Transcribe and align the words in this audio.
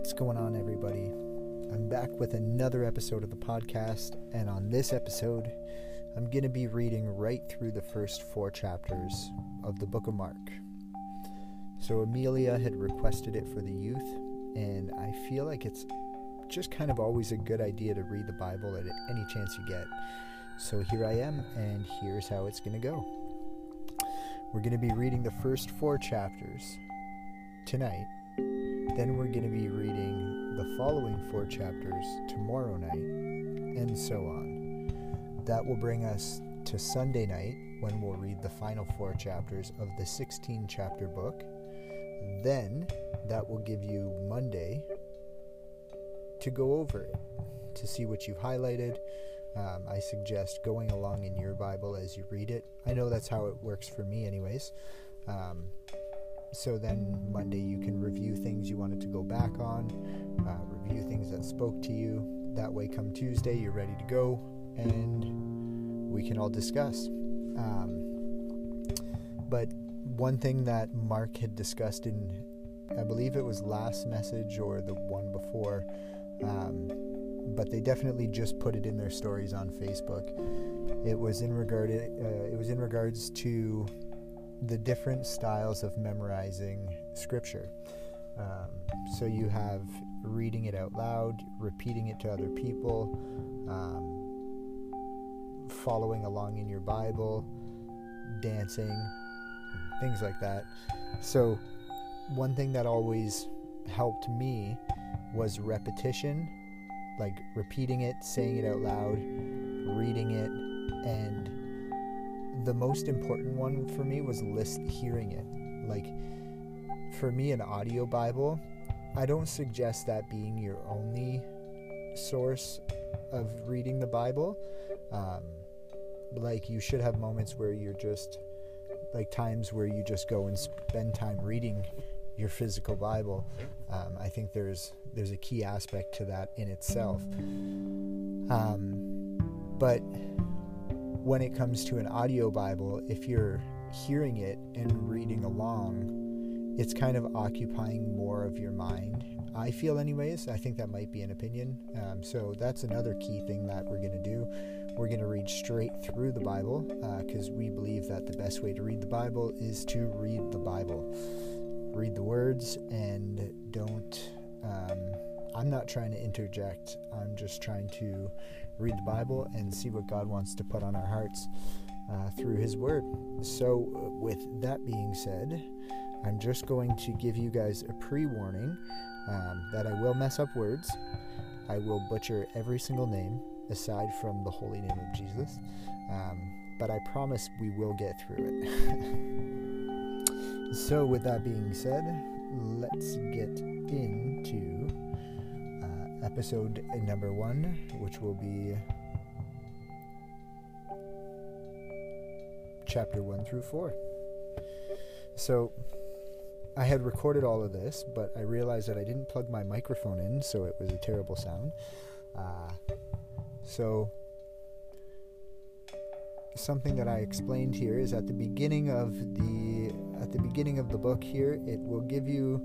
What's 0.00 0.14
going 0.14 0.38
on, 0.38 0.56
everybody? 0.56 1.12
I'm 1.74 1.86
back 1.86 2.08
with 2.18 2.32
another 2.32 2.86
episode 2.86 3.22
of 3.22 3.28
the 3.28 3.36
podcast, 3.36 4.16
and 4.32 4.48
on 4.48 4.70
this 4.70 4.94
episode, 4.94 5.52
I'm 6.16 6.24
going 6.30 6.42
to 6.42 6.48
be 6.48 6.68
reading 6.68 7.06
right 7.06 7.42
through 7.50 7.72
the 7.72 7.82
first 7.82 8.22
four 8.32 8.50
chapters 8.50 9.30
of 9.62 9.78
the 9.78 9.86
book 9.86 10.06
of 10.06 10.14
Mark. 10.14 10.38
So, 11.80 12.00
Amelia 12.00 12.58
had 12.58 12.74
requested 12.76 13.36
it 13.36 13.46
for 13.52 13.60
the 13.60 13.70
youth, 13.70 14.16
and 14.56 14.90
I 14.98 15.12
feel 15.28 15.44
like 15.44 15.66
it's 15.66 15.84
just 16.48 16.70
kind 16.70 16.90
of 16.90 16.98
always 16.98 17.32
a 17.32 17.36
good 17.36 17.60
idea 17.60 17.94
to 17.94 18.02
read 18.04 18.26
the 18.26 18.32
Bible 18.32 18.74
at 18.76 18.86
any 19.10 19.26
chance 19.26 19.58
you 19.58 19.66
get. 19.68 19.86
So, 20.56 20.82
here 20.90 21.04
I 21.04 21.12
am, 21.12 21.44
and 21.56 21.84
here's 22.00 22.26
how 22.26 22.46
it's 22.46 22.58
going 22.58 22.80
to 22.80 22.88
go. 22.88 23.04
We're 24.54 24.62
going 24.62 24.72
to 24.72 24.78
be 24.78 24.94
reading 24.94 25.22
the 25.22 25.34
first 25.42 25.70
four 25.72 25.98
chapters 25.98 26.78
tonight 27.66 28.06
then 28.96 29.16
we're 29.16 29.26
going 29.26 29.42
to 29.42 29.48
be 29.48 29.68
reading 29.68 30.54
the 30.56 30.76
following 30.76 31.18
four 31.30 31.46
chapters 31.46 32.04
tomorrow 32.28 32.76
night, 32.76 32.92
and 32.92 33.96
so 33.96 34.16
on. 34.16 34.92
That 35.46 35.64
will 35.64 35.76
bring 35.76 36.04
us 36.04 36.40
to 36.66 36.78
Sunday 36.78 37.26
night 37.26 37.54
when 37.80 38.00
we'll 38.00 38.16
read 38.16 38.42
the 38.42 38.50
final 38.50 38.86
four 38.98 39.14
chapters 39.14 39.72
of 39.80 39.88
the 39.98 40.04
16 40.04 40.66
chapter 40.68 41.06
book. 41.06 41.42
Then 42.42 42.86
that 43.28 43.48
will 43.48 43.58
give 43.58 43.82
you 43.82 44.12
Monday 44.28 44.84
to 46.40 46.50
go 46.50 46.74
over 46.74 47.02
it, 47.02 47.16
to 47.74 47.86
see 47.86 48.06
what 48.06 48.26
you've 48.26 48.38
highlighted. 48.38 48.98
Um, 49.56 49.82
I 49.88 49.98
suggest 49.98 50.60
going 50.64 50.90
along 50.90 51.24
in 51.24 51.36
your 51.36 51.54
Bible 51.54 51.96
as 51.96 52.16
you 52.16 52.24
read 52.30 52.50
it. 52.50 52.64
I 52.86 52.94
know 52.94 53.08
that's 53.08 53.28
how 53.28 53.46
it 53.46 53.54
works 53.62 53.88
for 53.88 54.04
me, 54.04 54.26
anyways. 54.26 54.72
Um, 55.26 55.64
so 56.52 56.78
then 56.78 57.18
Monday 57.30 57.60
you 57.60 57.78
can 57.78 58.00
review 58.00 58.34
things 58.34 58.68
you 58.68 58.76
wanted 58.76 59.00
to 59.00 59.06
go 59.06 59.22
back 59.22 59.58
on, 59.58 59.90
uh, 60.46 60.56
review 60.82 61.02
things 61.02 61.30
that 61.30 61.44
spoke 61.44 61.80
to 61.82 61.92
you. 61.92 62.52
That 62.54 62.72
way, 62.72 62.88
come 62.88 63.12
Tuesday, 63.12 63.56
you're 63.56 63.72
ready 63.72 63.94
to 63.98 64.04
go, 64.04 64.40
and 64.76 65.24
we 66.10 66.26
can 66.26 66.38
all 66.38 66.48
discuss. 66.48 67.06
Um, 67.56 68.84
but 69.48 69.68
one 70.16 70.38
thing 70.38 70.64
that 70.64 70.92
Mark 70.94 71.36
had 71.36 71.54
discussed 71.54 72.06
in, 72.06 72.44
I 72.98 73.04
believe 73.04 73.36
it 73.36 73.44
was 73.44 73.62
last 73.62 74.06
message 74.06 74.58
or 74.58 74.80
the 74.80 74.94
one 74.94 75.32
before, 75.32 75.84
um, 76.42 76.90
but 77.54 77.70
they 77.70 77.80
definitely 77.80 78.26
just 78.26 78.58
put 78.58 78.74
it 78.74 78.86
in 78.86 78.96
their 78.96 79.10
stories 79.10 79.52
on 79.52 79.70
Facebook. 79.70 80.28
It 81.06 81.18
was 81.18 81.42
in 81.42 81.52
regard. 81.52 81.90
Uh, 81.90 81.94
it 81.94 82.58
was 82.58 82.70
in 82.70 82.80
regards 82.80 83.30
to 83.30 83.86
the 84.62 84.76
different 84.76 85.26
styles 85.26 85.82
of 85.82 85.96
memorizing 85.96 86.94
scripture. 87.14 87.68
Um, 88.38 88.68
so 89.18 89.24
you 89.26 89.48
have 89.48 89.82
reading 90.22 90.66
it 90.66 90.74
out 90.74 90.92
loud, 90.92 91.40
repeating 91.58 92.08
it 92.08 92.20
to 92.20 92.30
other 92.30 92.48
people, 92.48 93.18
um, 93.68 94.20
following 95.68 96.24
along 96.24 96.58
in 96.58 96.68
your 96.68 96.80
Bible, 96.80 97.44
dancing, 98.40 98.94
things 100.00 100.22
like 100.22 100.38
that. 100.40 100.64
So, 101.20 101.58
one 102.34 102.54
thing 102.54 102.72
that 102.72 102.86
always 102.86 103.48
helped 103.88 104.28
me 104.28 104.76
was 105.34 105.58
repetition, 105.58 106.48
like 107.18 107.34
repeating 107.56 108.02
it, 108.02 108.16
saying 108.22 108.58
it 108.58 108.64
out 108.64 108.80
loud, 108.80 109.18
reading 109.96 110.32
it, 110.32 110.50
and 111.08 111.59
the 112.64 112.74
most 112.74 113.08
important 113.08 113.56
one 113.56 113.88
for 113.96 114.04
me 114.04 114.20
was 114.20 114.42
list 114.42 114.80
hearing 114.82 115.32
it. 115.32 115.44
Like 115.88 116.06
for 117.18 117.30
me, 117.30 117.52
an 117.52 117.60
audio 117.60 118.06
Bible, 118.06 118.60
I 119.16 119.26
don't 119.26 119.48
suggest 119.48 120.06
that 120.06 120.28
being 120.30 120.58
your 120.58 120.78
only 120.88 121.42
source 122.14 122.80
of 123.32 123.48
reading 123.66 123.98
the 123.98 124.06
Bible. 124.06 124.58
Um, 125.12 125.42
like 126.36 126.68
you 126.68 126.80
should 126.80 127.00
have 127.00 127.18
moments 127.18 127.56
where 127.56 127.72
you're 127.72 127.94
just 127.94 128.38
like 129.14 129.30
times 129.30 129.72
where 129.72 129.86
you 129.86 130.04
just 130.04 130.28
go 130.28 130.46
and 130.46 130.58
spend 130.58 131.14
time 131.14 131.38
reading 131.40 131.84
your 132.36 132.48
physical 132.48 132.96
Bible. 132.96 133.44
Um, 133.90 134.16
I 134.18 134.28
think 134.28 134.52
there's 134.52 134.92
there's 135.14 135.32
a 135.32 135.36
key 135.36 135.64
aspect 135.64 136.14
to 136.16 136.24
that 136.26 136.50
in 136.56 136.68
itself. 136.68 137.22
Um, 138.50 139.38
but 139.78 140.00
when 141.24 141.42
it 141.42 141.54
comes 141.54 141.84
to 141.84 141.98
an 141.98 142.06
audio 142.06 142.50
Bible, 142.50 143.02
if 143.08 143.28
you're 143.28 143.62
hearing 143.92 144.38
it 144.38 144.58
and 144.74 145.08
reading 145.08 145.44
along, 145.44 146.76
it's 146.78 146.94
kind 146.94 147.16
of 147.16 147.36
occupying 147.36 148.16
more 148.16 148.44
of 148.44 148.58
your 148.58 148.70
mind. 148.72 149.24
I 149.54 149.70
feel, 149.70 149.98
anyways. 149.98 150.48
I 150.48 150.56
think 150.56 150.76
that 150.78 150.88
might 150.88 151.12
be 151.12 151.22
an 151.22 151.30
opinion. 151.30 151.76
Um, 151.96 152.22
so 152.22 152.54
that's 152.58 152.84
another 152.84 153.14
key 153.14 153.42
thing 153.46 153.66
that 153.66 153.84
we're 153.84 153.98
going 153.98 154.12
to 154.12 154.22
do. 154.22 154.46
We're 154.96 155.08
going 155.08 155.20
to 155.20 155.26
read 155.26 155.50
straight 155.50 155.90
through 156.04 156.32
the 156.32 156.40
Bible 156.40 156.80
because 157.26 157.48
uh, 157.48 157.52
we 157.52 157.68
believe 157.68 158.06
that 158.08 158.26
the 158.26 158.36
best 158.36 158.62
way 158.62 158.72
to 158.72 158.82
read 158.82 159.00
the 159.00 159.06
Bible 159.06 159.52
is 159.58 159.84
to 159.86 160.06
read 160.14 160.52
the 160.52 160.58
Bible. 160.58 161.12
Read 161.94 162.14
the 162.14 162.22
words 162.22 162.76
and 162.90 163.52
don't. 163.72 164.30
Um, 164.64 165.14
I'm 165.54 165.68
not 165.68 165.88
trying 165.88 166.12
to 166.12 166.22
interject. 166.22 166.96
I'm 167.12 167.36
just 167.36 167.60
trying 167.60 167.88
to 167.90 168.30
read 168.80 168.96
the 168.96 169.02
Bible 169.02 169.48
and 169.54 169.72
see 169.72 169.90
what 169.90 170.06
God 170.06 170.26
wants 170.26 170.54
to 170.56 170.64
put 170.64 170.82
on 170.82 170.96
our 170.96 171.06
hearts 171.06 171.48
uh, 172.10 172.30
through 172.30 172.56
His 172.56 172.76
Word. 172.76 173.04
So, 173.42 173.90
uh, 173.94 174.08
with 174.20 174.60
that 174.60 174.84
being 174.84 175.14
said, 175.14 175.62
I'm 176.24 176.38
just 176.38 176.66
going 176.66 176.96
to 176.96 177.12
give 177.12 177.36
you 177.36 177.50
guys 177.50 177.84
a 177.88 177.92
pre 177.94 178.26
warning 178.26 178.76
um, 179.28 179.70
that 179.72 179.86
I 179.86 179.92
will 180.00 180.14
mess 180.14 180.38
up 180.38 180.48
words. 180.56 180.90
I 181.68 181.78
will 181.78 182.00
butcher 182.10 182.46
every 182.54 182.78
single 182.78 183.06
name 183.06 183.40
aside 183.70 184.08
from 184.20 184.42
the 184.44 184.50
holy 184.50 184.80
name 184.80 184.98
of 184.98 185.12
Jesus. 185.16 185.58
Um, 186.10 186.40
but 186.78 186.90
I 186.90 186.98
promise 187.12 187.48
we 187.60 187.70
will 187.70 187.92
get 187.94 188.20
through 188.20 188.62
it. 188.62 188.68
so, 190.88 191.06
with 191.06 191.22
that 191.24 191.44
being 191.44 191.72
said, 191.72 192.02
let's 192.52 193.16
get 193.16 193.60
into 193.60 194.88
episode 196.32 196.84
number 197.06 197.32
one, 197.32 197.88
which 197.98 198.20
will 198.20 198.34
be 198.34 198.76
chapter 202.86 203.22
one 203.22 203.44
through 203.44 203.62
four. 203.62 203.94
So, 205.36 205.72
I 206.76 206.84
had 206.84 207.02
recorded 207.02 207.44
all 207.44 207.62
of 207.62 207.72
this, 207.72 208.04
but 208.14 208.32
I 208.36 208.42
realized 208.42 208.88
that 208.88 208.96
I 208.96 209.04
didn't 209.04 209.28
plug 209.28 209.50
my 209.50 209.62
microphone 209.62 210.20
in, 210.20 210.40
so 210.42 210.64
it 210.64 210.76
was 210.78 210.90
a 210.90 210.98
terrible 210.98 211.36
sound. 211.36 211.72
Uh, 212.36 212.70
so, 213.64 214.10
something 216.54 216.96
that 216.96 217.08
I 217.08 217.18
explained 217.18 217.74
here 217.74 217.98
is 217.98 218.12
at 218.12 218.26
the 218.26 218.32
beginning 218.32 218.90
of 218.90 219.34
the 219.34 219.92
at 220.20 220.32
the 220.32 220.38
beginning 220.38 220.78
of 220.78 220.90
the 220.90 220.98
book 220.98 221.24
here, 221.24 221.54
it 221.66 221.80
will 221.80 222.02
give 222.02 222.28
you 222.28 222.60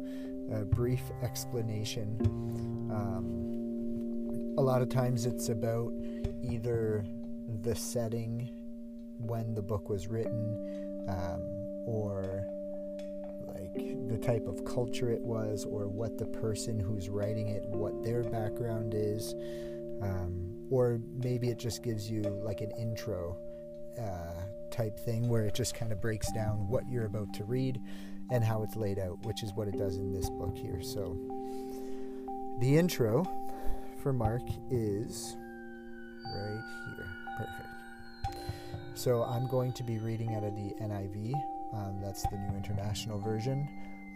a 0.52 0.66
brief 0.66 1.02
explanation. 1.22 2.18
Um, 2.92 4.56
a 4.58 4.62
lot 4.62 4.82
of 4.82 4.90
times 4.90 5.26
it's 5.26 5.50
about 5.50 5.92
either 6.44 7.04
the 7.62 7.76
setting 7.76 8.50
when 9.18 9.54
the 9.54 9.62
book 9.62 9.90
was 9.90 10.08
written 10.08 11.06
um, 11.08 11.42
or 11.86 12.46
like 13.48 13.74
the 14.10 14.18
type 14.18 14.48
of 14.48 14.64
culture 14.66 15.10
it 15.10 15.22
was 15.22 15.66
or 15.66 15.88
what 15.88 16.18
the 16.18 16.26
person 16.26 16.80
who's 16.80 17.10
writing 17.10 17.50
it 17.50 17.64
what 17.68 18.04
their 18.04 18.24
background 18.24 18.94
is 18.96 19.34
um, 20.02 20.68
or 20.70 21.00
maybe 21.24 21.50
it 21.50 21.58
just 21.58 21.84
gives 21.84 22.10
you 22.10 22.22
like 22.44 22.62
an 22.62 22.72
intro 22.78 23.38
uh, 24.00 24.42
type 24.72 25.00
thing 25.00 25.30
where 25.30 25.46
it 25.46 25.54
just 25.54 25.74
kind 25.74 25.92
of 25.92 26.02
breaks 26.02 26.32
down 26.34 26.68
what 26.68 26.84
you're 26.90 27.06
about 27.06 27.32
to 27.34 27.44
read 27.46 27.80
and 28.32 28.44
how 28.44 28.64
it's 28.64 28.76
laid 28.76 29.00
out 29.00 29.18
which 29.26 29.44
is 29.44 29.54
what 29.54 29.68
it 29.68 29.78
does 29.78 29.98
in 29.98 30.12
this 30.12 30.30
book 30.30 30.58
here 30.58 30.82
so 30.82 31.18
the 32.60 32.78
intro 32.78 33.26
for 33.98 34.14
Mark 34.14 34.44
is 34.70 35.36
right 36.34 36.62
here. 36.86 37.08
Perfect. 37.38 37.68
So 38.94 39.24
I'm 39.24 39.48
going 39.48 39.74
to 39.74 39.84
be 39.84 39.98
reading 39.98 40.36
out 40.36 40.44
of 40.44 40.56
the 40.56 40.74
NIV. 40.82 41.34
Um, 41.74 42.00
that's 42.02 42.24
the 42.30 42.38
New 42.38 42.56
International 42.56 43.20
Version. 43.20 43.68